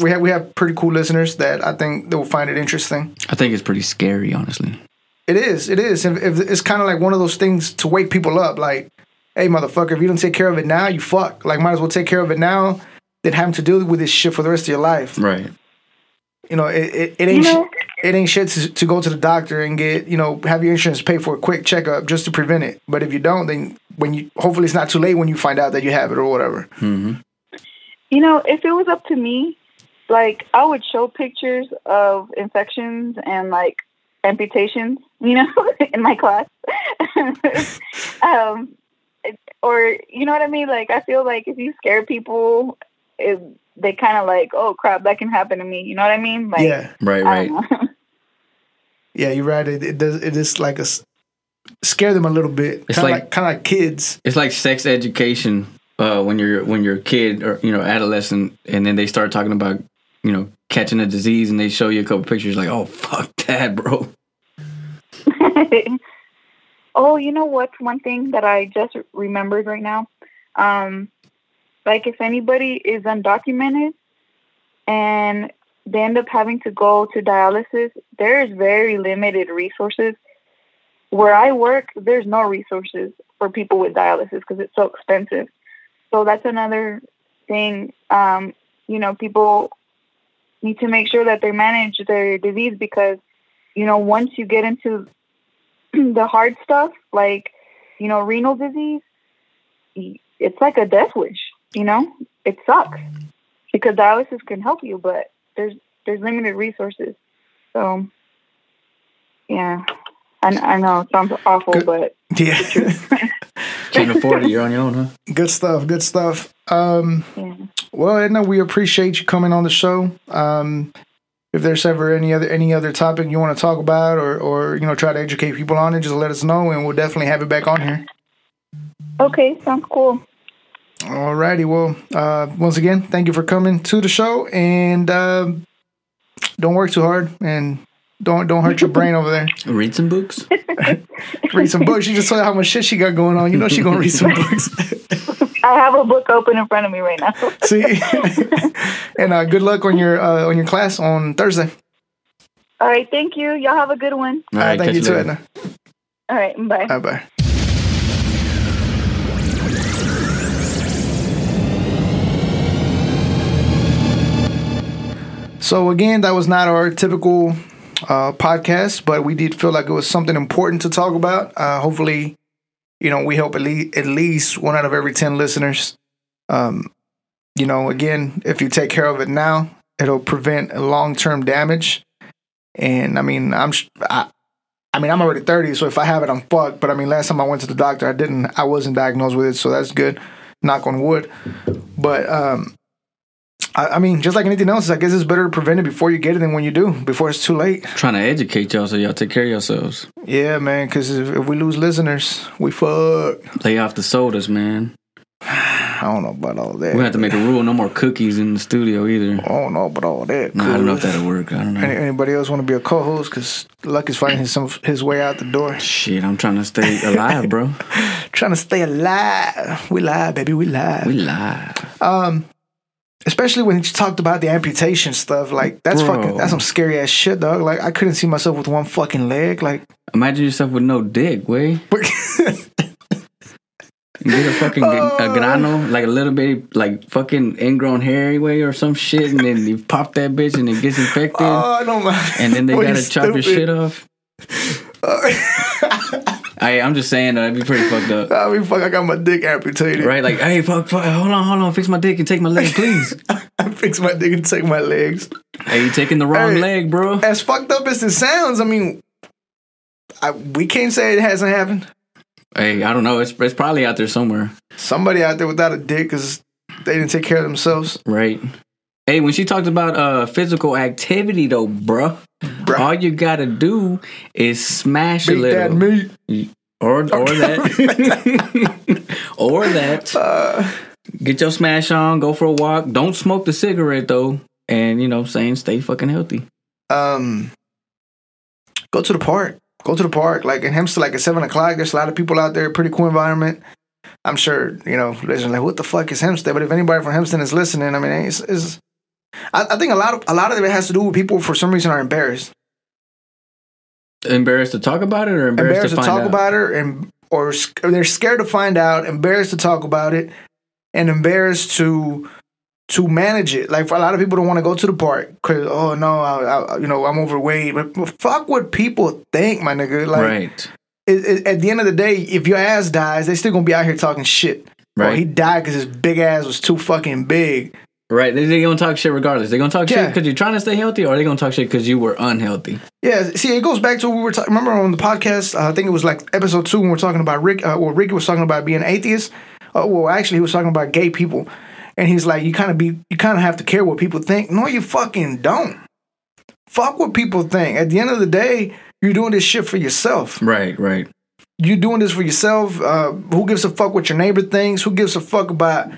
[0.00, 3.16] we have we have pretty cool listeners that I think they will find it interesting.
[3.28, 4.78] I think it's pretty scary, honestly.
[5.26, 6.04] It is, it is.
[6.04, 8.88] If, if it's kind of like one of those things to wake people up, like,
[9.34, 11.44] hey, motherfucker, if you don't take care of it now, you fuck.
[11.44, 12.80] Like, might as well take care of it now
[13.22, 15.18] than having to deal with this shit for the rest of your life.
[15.18, 15.50] Right.
[16.50, 17.44] You know, it, it, it ain't.
[17.44, 17.68] sh- know,
[18.04, 20.72] it ain't shit to, to go to the doctor and get, you know, have your
[20.72, 22.82] insurance pay for a quick checkup just to prevent it.
[22.86, 25.58] But if you don't, then when you, hopefully it's not too late when you find
[25.58, 26.68] out that you have it or whatever.
[26.74, 27.14] hmm
[28.10, 29.58] you know, if it was up to me,
[30.08, 33.78] like I would show pictures of infections and like
[34.22, 36.46] amputations, you know, in my class.
[38.22, 38.68] um,
[39.62, 40.68] or you know what I mean?
[40.68, 42.78] Like I feel like if you scare people,
[43.18, 43.40] it,
[43.76, 45.82] they kind of like, oh crap, that can happen to me.
[45.82, 46.50] You know what I mean?
[46.50, 46.92] Like, yeah.
[47.00, 47.50] Right, right.
[49.14, 49.28] don't know.
[49.28, 49.66] Yeah, you're right.
[49.66, 51.04] It, it does, it is like a, s-
[51.82, 52.84] scare them a little bit.
[52.88, 54.20] It's Kind of like- like, kind of like kids.
[54.24, 55.66] It's like sex education
[55.98, 59.30] uh, when you're when you're a kid or you know adolescent, and then they start
[59.32, 59.82] talking about
[60.22, 63.34] you know catching a disease, and they show you a couple pictures, like, oh fuck
[63.46, 64.08] that, bro.
[66.96, 70.06] Oh, you know what's one thing that I just remembered right now?
[70.54, 71.08] Um,
[71.84, 73.94] like if anybody is undocumented
[74.86, 75.52] and
[75.86, 80.14] they end up having to go to dialysis, there's very limited resources.
[81.10, 85.48] Where I work, there's no resources for people with dialysis because it's so expensive.
[86.10, 87.02] So that's another
[87.46, 87.92] thing.
[88.10, 88.54] Um,
[88.86, 89.70] you know, people
[90.62, 93.18] need to make sure that they manage their disease because,
[93.74, 95.06] you know, once you get into
[95.92, 97.52] the hard stuff like
[97.98, 99.02] you know renal disease
[99.94, 101.38] it's like a death wish
[101.72, 102.12] you know
[102.44, 102.98] it sucks
[103.72, 105.74] because dialysis can help you but there's
[106.06, 107.14] there's limited resources
[107.72, 108.06] so
[109.48, 109.84] yeah
[110.42, 111.86] i, I know it sounds awful Good.
[111.86, 112.60] but Yeah.
[113.92, 114.50] Can't afford it.
[114.50, 115.06] You're on your own, huh?
[115.32, 115.86] good stuff.
[115.86, 116.52] Good stuff.
[116.68, 117.54] Um, yeah.
[117.92, 120.10] well, Edna, we appreciate you coming on the show.
[120.26, 120.92] Um,
[121.52, 124.74] if there's ever any other any other topic you want to talk about or or
[124.74, 127.26] you know try to educate people on it, just let us know and we'll definitely
[127.26, 128.04] have it back on here.
[129.20, 130.20] okay sounds cool
[131.04, 131.64] Alrighty.
[131.66, 135.66] Well, uh, once again, thank you for coming to the show and um,
[136.58, 137.78] don't work too hard and
[138.22, 139.46] don't don't hurt your brain over there.
[139.66, 140.46] Read some books.
[141.54, 142.06] Read some books.
[142.06, 143.52] She just saw how much shit she got going on.
[143.52, 144.70] You know she gonna read some books.
[145.64, 147.32] i have a book open in front of me right now
[147.64, 147.82] See,
[149.18, 151.70] and uh, good luck on your uh, on your class on Thursday.
[152.80, 155.14] all right thank you y'all have a good one All Uh, thank catch you too,
[155.14, 155.20] later.
[155.20, 155.40] Edna.
[156.28, 157.22] all right bye Bye bye.
[165.64, 167.52] So again, that was not our typical
[168.02, 171.54] uh, podcast, but we did feel like it was something important to talk about.
[171.56, 172.36] Uh, hopefully,
[173.00, 175.96] you know, we help at least at least one out of every ten listeners.
[176.50, 176.92] Um,
[177.58, 182.02] you know, again, if you take care of it now, it'll prevent long term damage.
[182.74, 184.28] And I mean, I'm I,
[184.92, 186.78] I mean, I'm already 30, so if I have it, I'm fucked.
[186.78, 189.34] But I mean, last time I went to the doctor, I didn't, I wasn't diagnosed
[189.34, 190.20] with it, so that's good.
[190.60, 191.30] Knock on wood.
[191.96, 192.74] But um,
[193.74, 196.10] I, I mean, just like anything else, I guess it's better to prevent it before
[196.10, 197.82] you get it than when you do, before it's too late.
[197.82, 200.06] Trying to educate y'all so y'all take care of yourselves.
[200.24, 200.86] Yeah, man.
[200.86, 203.64] Because if, if we lose listeners, we fuck.
[203.64, 204.94] Lay off the sodas, man.
[205.40, 206.94] I don't know about all that.
[206.94, 209.40] We have to make a rule: no more cookies in the studio either.
[209.42, 210.54] I don't know about all that.
[210.54, 211.52] Nah, I don't know if that'll work.
[211.52, 211.80] I don't know.
[211.80, 213.30] Any, anybody else want to be a co-host?
[213.30, 215.78] Because Luck is finding his some, his way out the door.
[215.78, 217.70] Shit, I'm trying to stay alive, bro.
[218.32, 219.90] Trying to stay alive.
[219.90, 220.52] We live, baby.
[220.52, 221.06] We live.
[221.06, 222.02] We live.
[222.02, 222.44] Um,
[223.26, 225.50] especially when you talked about the amputation stuff.
[225.52, 226.14] Like that's Bro.
[226.22, 227.62] fucking that's some scary ass shit, dog.
[227.62, 229.62] Like I couldn't see myself with one fucking leg.
[229.62, 231.80] Like, Imagine yourself with no dick, way.
[234.24, 235.16] Get a fucking Oh.
[235.18, 239.40] a grano, like a little bit, like fucking ingrown hair, way, or some shit, and
[239.40, 242.32] then you pop that bitch and it gets infected, oh no, man.
[242.38, 244.08] and then they Boy, gotta chop your shit off.
[246.64, 249.04] I, I'm just saying that I'd be pretty fucked up, I mean, fuck, I got
[249.04, 250.04] my dick amputated.
[250.04, 250.22] right?
[250.24, 252.74] Like, hey, fuck, fuck, hold on, hold on, fix my dick and take my leg,
[252.74, 253.14] please.
[253.58, 255.28] I fix my dick and take my legs.
[255.64, 256.60] hey, you taking the wrong Hey.
[256.60, 257.18] leg, bro.
[257.20, 259.00] As fucked up as it sounds, I mean,
[260.22, 261.86] I, we can't say it hasn't happened.
[262.56, 263.18] Hey, I don't know.
[263.18, 266.40] It's it's probably out there somewhere, Somebody out there without a dick because
[266.84, 267.98] they didn't take care of themselves.
[268.06, 268.40] right?
[269.06, 272.16] Hey, when she talked about uh physical activity, though, bruh,
[272.64, 272.78] Bruh.
[272.78, 274.00] all you gotta do
[274.34, 276.10] is smash a Beat that little.
[276.28, 276.50] meat.
[276.80, 277.60] or or that
[279.36, 280.70] or that Uh,
[281.22, 285.08] get your smash on go for a walk don't smoke the cigarette though and you
[285.08, 286.46] know I'm saying stay fucking healthy
[286.90, 287.50] um,
[288.90, 289.56] go to the park.
[289.84, 290.44] Go to the park.
[290.44, 292.70] Like in Hempstead, like at seven o'clock, there's a lot of people out there.
[292.70, 293.62] Pretty cool environment.
[294.24, 295.16] I'm sure you know.
[295.24, 296.52] Listen, like what the fuck is Hempstead?
[296.54, 298.78] But if anybody from Hempstead is listening, I mean, it's, it's
[299.52, 301.40] I, I think a lot of a lot of it has to do with people
[301.40, 302.52] for some reason are embarrassed,
[304.26, 306.26] embarrassed to talk about it or embarrassed, embarrassed to, find talk out?
[306.26, 310.30] about it, and or sc- they're scared to find out, embarrassed to talk about it,
[310.92, 312.28] and embarrassed to
[312.88, 313.70] to manage it.
[313.70, 315.94] Like for a lot of people don't want to go to the park because oh
[315.94, 317.74] no, I, I, you know I'm overweight.
[317.74, 320.06] But, fuck what people think, my nigga.
[320.06, 320.70] Like right
[321.06, 323.64] it, it- at the end of the day, if your ass dies, they still gonna
[323.64, 324.66] be out here talking shit.
[324.96, 325.06] Right.
[325.08, 325.18] Right.
[325.18, 327.74] he died because his big ass was too fucking big.
[328.10, 330.04] Right they, they gonna talk shit regardless They're gonna talk Yeah.
[330.06, 332.16] shit because you're trying to stay healthy or they gonna talk shit because you were
[332.18, 334.52] unhealthy Yeah, see, it goes back to what we were talking.
[334.54, 335.54] Remember on the podcast?
[335.54, 337.64] Uh, I think it was like episode two when we are talking about Rick.
[337.64, 339.30] Uh, well, Ricky was talking about being atheist.
[339.74, 341.46] Uh, well, actually, he was talking about gay people,
[341.98, 344.20] and he's like, you kind of be, you kind of have to care what people
[344.20, 344.50] think.
[344.50, 345.78] No, you fucking don't.
[346.68, 347.76] Fuck what people think.
[347.78, 350.40] At the end of the day, you're doing this shit for yourself.
[350.42, 351.06] right right
[351.58, 352.80] You're doing this for yourself.
[352.80, 354.82] Uh, who gives a fuck what your neighbor thinks?
[354.82, 355.92] Who gives a fuck about?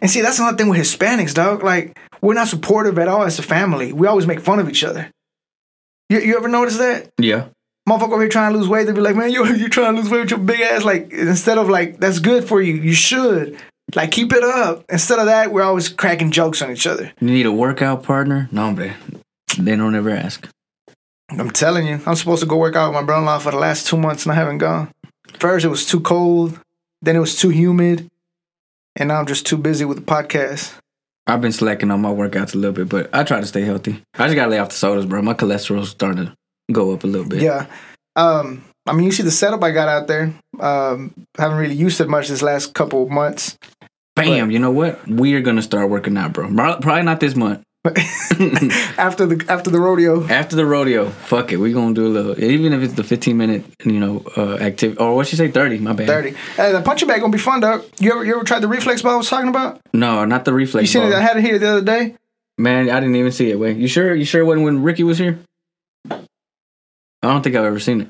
[0.00, 1.62] And see, that's another thing with Hispanics, dog.
[1.62, 3.92] Like, we're not supportive at all as a family.
[3.92, 5.10] We always make fun of each other.
[6.08, 7.10] You, you ever notice that?
[7.18, 7.48] yeah
[7.88, 10.00] motherfucker over here trying to lose weight, they'd be like, man, you you trying to
[10.00, 10.84] lose weight with your big ass.
[10.84, 13.58] Like instead of like that's good for you, you should
[13.94, 14.84] like keep it up.
[14.88, 17.12] Instead of that, we're always cracking jokes on each other.
[17.20, 18.48] You need a workout partner?
[18.52, 18.94] No, hombre.
[19.58, 20.48] They don't ever ask.
[21.30, 23.86] I'm telling you, I'm supposed to go work out with my brother-in-law for the last
[23.86, 24.92] two months, and I haven't gone.
[25.40, 26.60] First, it was too cold.
[27.02, 28.08] Then it was too humid,
[28.96, 30.74] and now I'm just too busy with the podcast.
[31.26, 34.02] I've been slacking on my workouts a little bit, but I try to stay healthy.
[34.14, 35.22] I just gotta lay off the sodas, bro.
[35.22, 36.34] My cholesterol's starting to
[36.72, 37.42] go up a little bit.
[37.42, 37.66] Yeah.
[38.14, 40.32] Um, I mean, you see the setup I got out there.
[40.60, 43.58] Um, haven't really used it much this last couple of months.
[44.14, 45.06] Bam, you know what?
[45.06, 46.48] We are gonna start working out, bro.
[46.54, 47.62] Probably not this month.
[48.98, 51.56] after the after the rodeo, After the rodeo, fuck it.
[51.56, 54.98] we gonna do a little, even if it's the 15 minute, you know, uh, activity.
[54.98, 56.06] Or what you say, 30, my bad.
[56.06, 56.30] thirty.
[56.56, 57.84] Hey, the punching bag gonna be fun, dog.
[58.00, 59.80] You ever you ever tried the reflex ball I was talking about?
[59.92, 60.82] No, not the reflex.
[60.94, 61.14] You seen it?
[61.14, 62.16] I had it here the other day.
[62.58, 63.58] Man, I didn't even see it.
[63.58, 64.14] Wait, you sure?
[64.14, 65.38] You sure it wasn't when Ricky was here?
[66.10, 66.18] I
[67.22, 68.08] don't think I've ever seen it.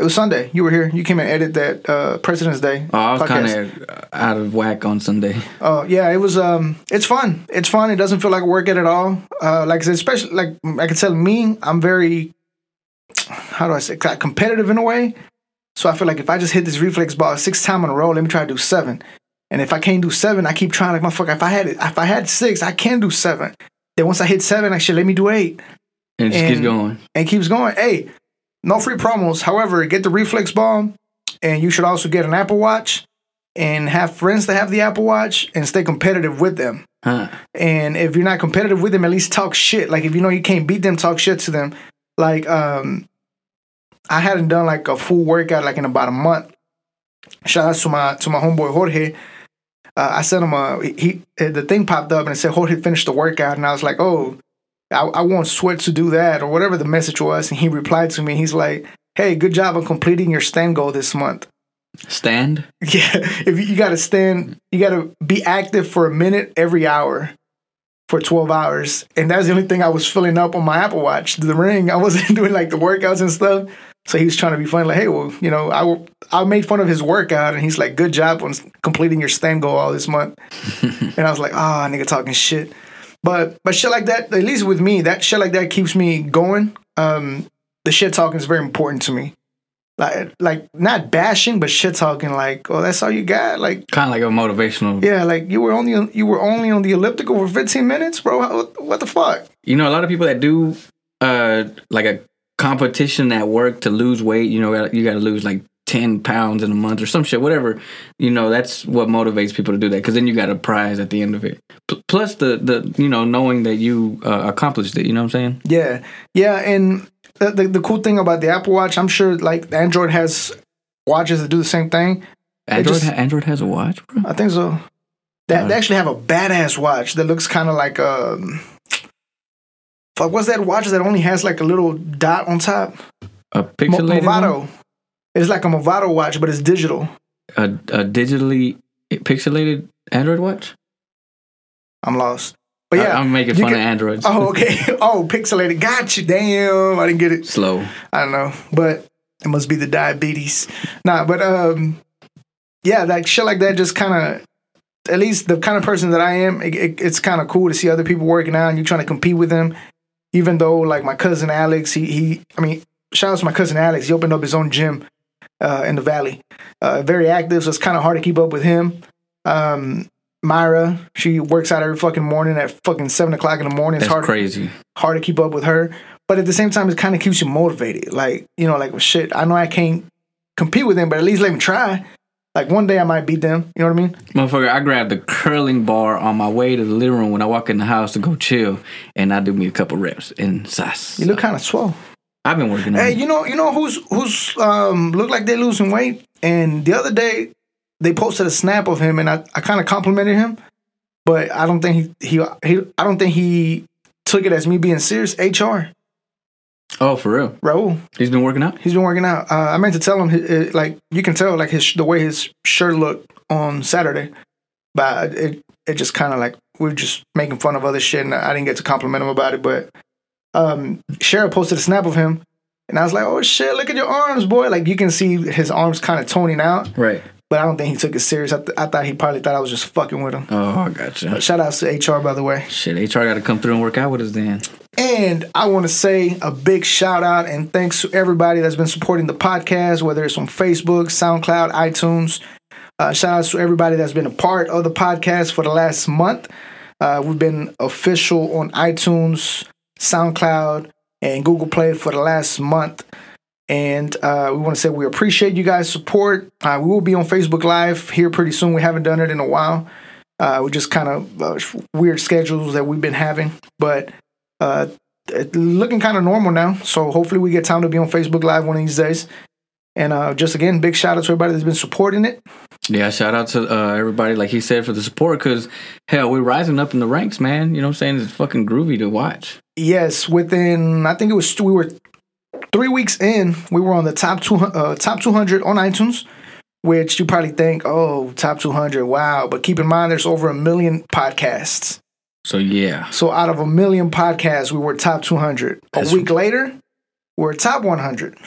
[0.00, 0.50] It was Sunday.
[0.54, 0.88] You were here.
[0.94, 2.86] You came and edited that uh, President's Day.
[2.90, 5.36] Oh, I was kind of out of whack on Sunday.
[5.60, 6.38] Oh yeah, it was.
[6.38, 7.44] Um, it's fun.
[7.50, 7.90] It's fun.
[7.90, 9.22] It doesn't feel like a workout at all.
[9.42, 12.32] Uh, like I said, especially like I can tell me, I'm very.
[13.28, 13.98] How do I say?
[13.98, 15.14] Competitive in a way.
[15.76, 17.94] So I feel like if I just hit this reflex ball six times in a
[17.94, 19.02] row, let me try to do seven.
[19.50, 20.94] And if I can't do seven, I keep trying.
[20.94, 23.54] Like motherfucker, if I had it, if I had six, I can do seven.
[23.98, 25.60] Then once I hit seven, I should let me do eight.
[26.18, 26.98] And it just keeps going.
[27.14, 27.74] and keeps going.
[27.74, 28.08] Hey,
[28.62, 29.42] no free promos.
[29.42, 30.92] However, get the reflex ball,
[31.42, 33.04] and you should also get an Apple Watch
[33.56, 36.84] and have friends that have the Apple Watch and stay competitive with them.
[37.04, 37.28] Huh.
[37.54, 39.90] And if you're not competitive with them, at least talk shit.
[39.90, 41.74] Like if you know you can't beat them, talk shit to them.
[42.18, 43.08] Like um,
[44.08, 46.54] I hadn't done like a full workout like in about a month.
[47.46, 49.14] Shout out to my to my homeboy Jorge.
[49.96, 53.06] Uh, I sent him a he the thing popped up and it said Jorge finished
[53.06, 54.38] the workout and I was like, oh,
[54.90, 57.50] I, I want Sweat to do that or whatever the message was.
[57.50, 58.36] And he replied to me.
[58.36, 61.46] He's like, hey, good job on completing your stand goal this month.
[62.08, 62.64] Stand?
[62.82, 66.52] Yeah, if you, you got to stand, you got to be active for a minute
[66.56, 67.30] every hour
[68.08, 69.06] for 12 hours.
[69.16, 71.90] And that's the only thing I was filling up on my Apple Watch, the ring.
[71.90, 73.68] I wasn't doing like the workouts and stuff.
[74.06, 76.66] So he was trying to be funny, like, hey, well, you know, I, I made
[76.66, 79.92] fun of his workout, and he's like, good job on completing your stand goal all
[79.92, 80.38] this month.
[80.82, 82.72] and I was like, ah, nigga talking shit.
[83.22, 86.22] But but shit like that, at least with me, that shit like that keeps me
[86.22, 86.76] going.
[86.96, 87.46] Um,
[87.84, 89.34] the shit talking is very important to me.
[89.98, 92.32] Like like not bashing, but shit talking.
[92.32, 93.60] Like, oh, that's all you got.
[93.60, 95.04] Like, Kind of like a motivational.
[95.04, 98.40] yeah, like you were only you were only on the elliptical for 15 minutes, bro.
[98.40, 99.46] How, what the fuck?
[99.62, 100.74] You know, a lot of people that do
[101.20, 102.20] uh like a
[102.56, 106.62] competition at work to lose weight, you know, you got to lose like 10 pounds
[106.62, 107.80] in a month or some shit, whatever.
[108.18, 111.00] You know, that's what motivates people to do that because then you got a prize
[111.00, 111.58] at the end of it.
[111.88, 115.24] P- plus the, the, you know, knowing that you uh, accomplished it, you know what
[115.24, 115.62] I'm saying?
[115.64, 117.10] Yeah, yeah, and
[117.40, 120.52] the, the the cool thing about the Apple Watch, I'm sure like Android has
[121.08, 122.24] watches that do the same thing.
[122.68, 124.22] Android, just- ha- Android has a watch, bro.
[124.26, 124.78] I think so.
[125.48, 128.60] They, they actually have a badass watch that looks kind of like um.
[130.16, 132.94] Fuck, what's that watch that only has like a little dot on top?
[133.52, 134.68] A Mo- pixelated one?
[135.34, 137.08] It's like a Movado watch, but it's digital.
[137.56, 138.78] A, a digitally
[139.10, 140.74] pixelated Android watch?
[142.02, 142.56] I'm lost.
[142.90, 144.24] But yeah, I, am making fun can- of Androids.
[144.26, 144.76] Oh, okay.
[145.00, 145.80] Oh, pixelated.
[145.80, 146.24] Got you.
[146.24, 147.46] Damn, I didn't get it.
[147.46, 147.86] Slow.
[148.12, 149.06] I don't know, but
[149.44, 150.66] it must be the diabetes.
[151.04, 152.00] Nah, but um,
[152.82, 153.76] yeah, like shit like that.
[153.76, 154.44] Just kind of,
[155.08, 157.68] at least the kind of person that I am, it, it, it's kind of cool
[157.68, 159.76] to see other people working out and you trying to compete with them.
[160.32, 162.82] Even though, like my cousin Alex, he he, I mean,
[163.12, 164.08] shout out to my cousin Alex.
[164.08, 165.06] He opened up his own gym
[165.60, 166.40] uh, in the valley.
[166.80, 169.02] Uh, very active, so it's kind of hard to keep up with him.
[169.44, 170.08] Um,
[170.42, 174.00] Myra, she works out every fucking morning at fucking seven o'clock in the morning.
[174.00, 174.70] It's That's hard crazy.
[174.96, 175.90] hard to keep up with her.
[176.28, 178.12] But at the same time, it kind of keeps you motivated.
[178.12, 180.06] Like, you know, like, well, shit, I know I can't
[180.56, 182.06] compete with them, but at least let me try.
[182.54, 183.70] Like, one day I might beat them.
[183.76, 184.14] You know what I mean?
[184.34, 187.46] Motherfucker, I grabbed the curling bar on my way to the living room when I
[187.46, 188.78] walk in the house to go chill,
[189.14, 191.18] and I do me a couple reps and sas.
[191.18, 191.94] You look kind of swole.
[192.44, 193.18] I've been working Hey, it.
[193.18, 196.24] you know, you know who's who's um look like they're losing weight.
[196.42, 197.52] And the other day,
[198.00, 200.56] they posted a snap of him, and I, I kind of complimented him,
[201.26, 203.84] but I don't think he, he he I don't think he
[204.24, 205.36] took it as me being serious.
[205.38, 205.88] HR
[207.00, 207.50] Oh, for real?
[207.62, 207.98] Raul.
[208.18, 208.78] He's been working out?
[208.78, 209.50] He's been working out.
[209.50, 212.04] Uh, I meant to tell him, hi- uh, like you can tell, like his the
[212.04, 214.32] way his shirt looked on Saturday,
[214.94, 218.24] but it it just kind of like we are just making fun of other shit,
[218.24, 219.62] and I didn't get to compliment him about it.
[219.62, 219.90] But
[220.54, 222.42] um, Cheryl posted a snap of him,
[222.88, 225.36] and I was like, "Oh shit, look at your arms, boy!" Like you can see
[225.36, 227.22] his arms kind of toning out, Right.
[227.48, 228.52] but I don't think he took it serious.
[228.52, 230.46] I, th- I thought he probably thought I was just fucking with him.
[230.50, 231.40] Oh, I gotcha.
[231.40, 232.66] Shout outs to HR by the way.
[232.68, 234.60] Shit, HR got to come through and work out with us then.
[234.98, 238.88] And I want to say a big shout out and thanks to everybody that's been
[238.88, 242.40] supporting the podcast, whether it's on Facebook, SoundCloud, iTunes.
[242.98, 246.06] Uh, shout outs to everybody that's been a part of the podcast for the last
[246.08, 246.48] month.
[247.00, 249.64] Uh, we've been official on iTunes,
[250.00, 250.90] SoundCloud,
[251.22, 253.04] and Google Play for the last month.
[253.68, 256.50] And uh, we want to say we appreciate you guys' support.
[256.60, 258.74] Uh, we will be on Facebook Live here pretty soon.
[258.74, 259.86] We haven't done it in a while.
[260.40, 261.58] Uh, we just kind of uh,
[261.94, 264.10] weird schedules that we've been having, but
[264.58, 264.88] uh,
[265.52, 266.74] looking kind of normal now.
[266.76, 269.28] So hopefully we get time to be on Facebook Live one of these days.
[269.96, 272.40] And uh, just again, big shout out to everybody that's been supporting it.
[272.88, 275.38] Yeah, shout out to uh, everybody, like he said, for the support.
[275.38, 275.68] Because
[276.08, 277.74] hell, we're rising up in the ranks, man.
[277.74, 278.20] You know what I'm saying?
[278.20, 279.58] It's fucking groovy to watch.
[279.76, 281.90] Yes, within I think it was we were
[282.72, 286.24] three weeks in, we were on the top two uh, top two hundred on iTunes,
[286.82, 289.48] which you probably think, oh, top two hundred, wow.
[289.48, 291.98] But keep in mind, there's over a million podcasts.
[292.44, 295.78] So yeah, So out of a million podcasts, we were top two hundred.
[295.78, 296.78] A That's- week later,
[297.36, 298.38] we're top one hundred.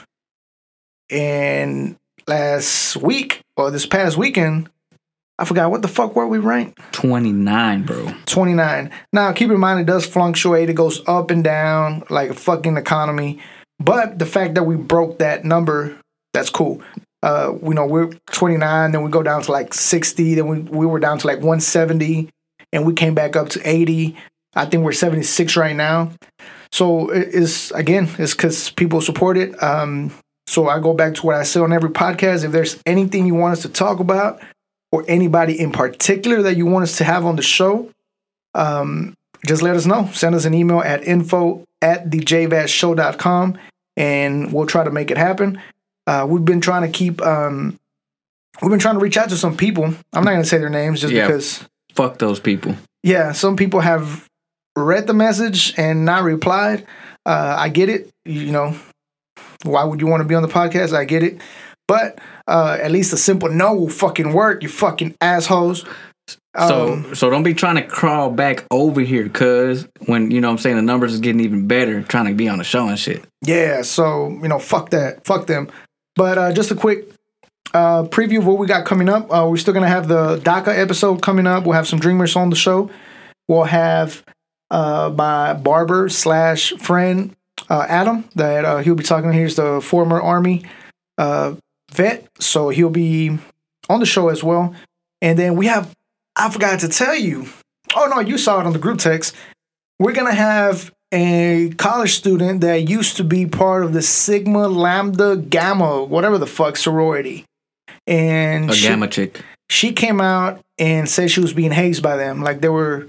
[1.09, 1.97] And
[2.27, 4.69] last week or this past weekend,
[5.39, 6.79] I forgot what the fuck were we ranked.
[6.93, 8.13] 29, bro.
[8.25, 8.91] 29.
[9.11, 10.69] Now, keep in mind, it does fluctuate.
[10.69, 13.39] It goes up and down like a fucking economy.
[13.79, 15.97] But the fact that we broke that number,
[16.33, 16.81] that's cool.
[17.23, 20.85] Uh, you know we're 29, then we go down to like 60, then we, we
[20.85, 22.29] were down to like 170,
[22.73, 24.17] and we came back up to 80.
[24.55, 26.11] I think we're 76 right now.
[26.73, 29.61] So it's again, it's because people support it.
[29.63, 30.11] Um,
[30.53, 32.43] so I go back to what I say on every podcast.
[32.43, 34.39] If there's anything you want us to talk about,
[34.91, 37.89] or anybody in particular that you want us to have on the show,
[38.53, 39.15] um,
[39.47, 40.07] just let us know.
[40.13, 43.57] Send us an email at info at thejvazshow.com
[43.97, 45.59] and we'll try to make it happen.
[46.05, 47.79] Uh, we've been trying to keep, um,
[48.61, 49.85] we've been trying to reach out to some people.
[49.85, 51.27] I'm not going to say their names just Yeah.
[51.27, 52.75] because, Fuck those people.
[53.03, 54.27] yeah, some people have
[54.75, 56.85] read the message and not replied.
[57.25, 58.09] Uh, I get it.
[58.25, 58.75] You know,
[59.63, 60.93] why would you want to be on the podcast?
[60.95, 61.39] I get it.
[61.87, 65.85] But uh, at least a simple no will fucking work, you fucking assholes.
[66.67, 70.47] So Um, so don't be trying to crawl back over here, cuz when you know
[70.47, 72.87] what I'm saying the numbers is getting even better, trying to be on the show
[72.87, 73.23] and shit.
[73.43, 75.69] Yeah, so you know, fuck that, fuck them.
[76.15, 77.09] But uh, just a quick
[77.73, 79.33] uh, preview of what we got coming up.
[79.33, 81.63] Uh, we're still gonna have the DACA episode coming up.
[81.65, 82.89] We'll have some Dreamers on the show.
[83.49, 84.23] We'll have
[84.71, 87.35] uh, my barber slash friend
[87.69, 89.31] uh, Adam that uh, he'll be talking.
[89.33, 90.63] He's the former Army
[91.17, 91.55] uh,
[91.91, 93.37] vet, so he'll be
[93.89, 94.73] on the show as well.
[95.21, 95.91] And then we have
[96.35, 97.47] I forgot to tell you.
[97.95, 99.35] Oh no, you saw it on the group text.
[99.99, 105.37] We're gonna have a college student that used to be part of the Sigma Lambda
[105.37, 107.45] Gamma, whatever the fuck sorority.
[108.07, 109.41] And A she, gamma chick.
[109.69, 112.41] she came out and said she was being hazed by them.
[112.41, 113.07] Like they were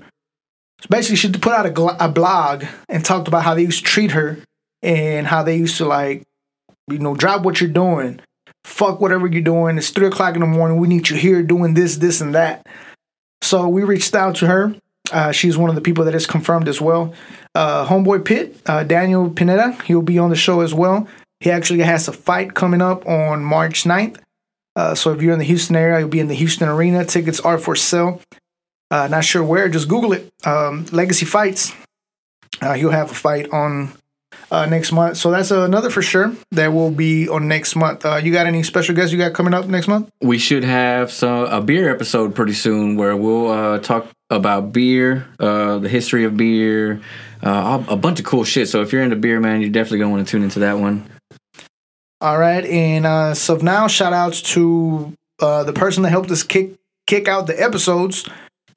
[0.88, 3.84] basically she put out a, gl- a blog and talked about how they used to
[3.84, 4.38] treat her
[4.82, 6.22] and how they used to like,
[6.90, 8.20] you know, drop what you're doing,
[8.64, 9.78] fuck whatever you're doing.
[9.78, 10.78] It's three o'clock in the morning.
[10.78, 12.66] We need you here doing this, this, and that.
[13.42, 14.74] So we reached out to her.
[15.12, 17.14] Uh, she's one of the people that is confirmed as well.
[17.54, 21.06] Uh, Homeboy Pitt, uh, Daniel Pineda, he'll be on the show as well.
[21.40, 24.18] He actually has a fight coming up on March 9th.
[24.76, 27.04] Uh, so if you're in the Houston area, you'll be in the Houston Arena.
[27.04, 28.20] Tickets are for sale.
[28.90, 30.32] Uh, not sure where, just Google it.
[30.44, 31.72] Um, Legacy Fights.
[32.60, 33.92] Uh, he'll have a fight on
[34.50, 35.16] uh, next month.
[35.16, 38.04] So that's another for sure that will be on next month.
[38.04, 40.10] Uh, you got any special guests you got coming up next month?
[40.20, 45.26] We should have some a beer episode pretty soon where we'll uh, talk about beer,
[45.40, 47.00] uh, the history of beer,
[47.42, 48.68] uh, a bunch of cool shit.
[48.68, 51.08] So if you're into beer, man, you're definitely gonna want to tune into that one.
[52.20, 56.42] All right, and uh, so now shout outs to uh, the person that helped us
[56.42, 56.72] kick
[57.06, 58.26] kick out the episodes,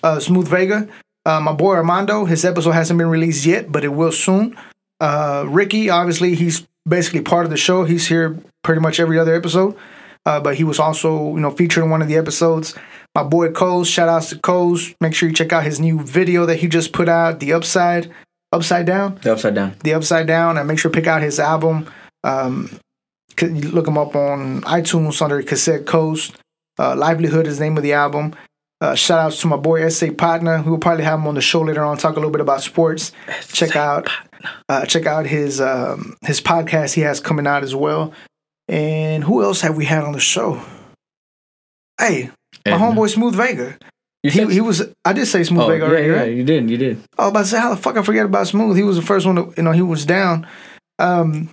[0.04, 0.88] uh, Smooth Vega,
[1.26, 2.26] uh, my boy Armando.
[2.26, 4.58] His episode hasn't been released yet, but it will soon.
[5.00, 7.84] Uh, Ricky, obviously, he's basically part of the show.
[7.84, 9.76] He's here pretty much every other episode,
[10.26, 12.76] uh, but he was also you know featured in one of the episodes.
[13.16, 14.94] My boy Coles, shout outs to Coles.
[15.02, 18.12] Make sure you check out his new video that he just put out, The Upside,
[18.52, 19.76] Upside Down The upside down.
[19.84, 21.90] the upside down and make sure to pick out his album
[22.24, 22.70] um
[23.42, 26.36] look him up on itunes under cassette coast
[26.80, 28.34] uh, livelihood is the name of the album
[28.82, 31.42] uh, shout outs to my boy sa partner who will probably have him on the
[31.42, 33.12] show later on talk a little bit about sports
[33.48, 34.10] check out
[34.70, 38.14] uh, check out his um, his podcast he has coming out as well
[38.68, 40.62] and who else have we had on the show
[42.00, 42.30] hey
[42.66, 42.78] my Edna.
[42.86, 43.78] homeboy smooth vega
[44.24, 46.44] he, said- he was i did say smooth Oh, vega yeah, already yeah, right you
[46.44, 47.02] did, you did.
[47.18, 48.76] I was about to say, how the fuck I forget about Smooth?
[48.76, 50.46] He was the first one to, you know, he was down.
[51.00, 51.50] Um,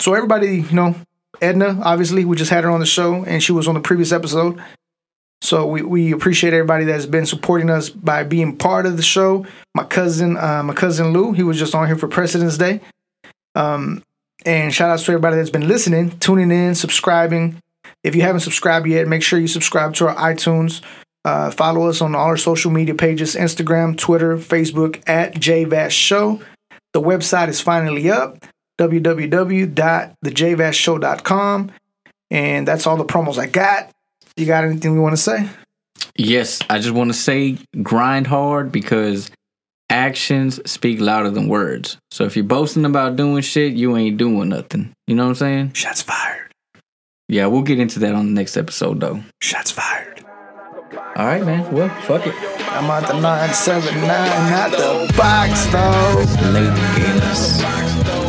[0.00, 0.94] so everybody, you know,
[1.40, 4.12] Edna, obviously, we just had her on the show and she was on the previous
[4.12, 4.62] episode.
[5.42, 9.44] So we, we appreciate everybody that's been supporting us by being part of the show.
[9.74, 12.80] My cousin, uh, my cousin Lou, he was just on here for President's Day.
[13.56, 14.04] Um,
[14.46, 17.58] and shout out to everybody that's been listening, tuning in, subscribing.
[18.04, 20.80] If you haven't subscribed yet, make sure you subscribe to our iTunes.
[21.24, 26.40] Uh, follow us on all our social media pages Instagram, Twitter, Facebook at JVaz Show.
[26.92, 28.38] The website is finally up
[28.78, 31.72] www.thejvazshow.com.
[32.30, 33.90] And that's all the promos I got.
[34.36, 35.48] You got anything we want to say?
[36.16, 39.30] Yes, I just want to say grind hard because
[39.90, 41.98] actions speak louder than words.
[42.10, 44.92] So if you're boasting about doing shit, you ain't doing nothing.
[45.06, 45.72] You know what I'm saying?
[45.74, 46.50] Shots fired.
[47.28, 49.22] Yeah, we'll get into that on the next episode though.
[49.40, 50.24] Shots fired.
[50.94, 51.70] All right, man.
[51.72, 52.34] Well, fuck it.
[52.72, 54.06] I'm at the 979,
[54.50, 56.24] not the box, though.
[56.52, 58.21] Later, Gators.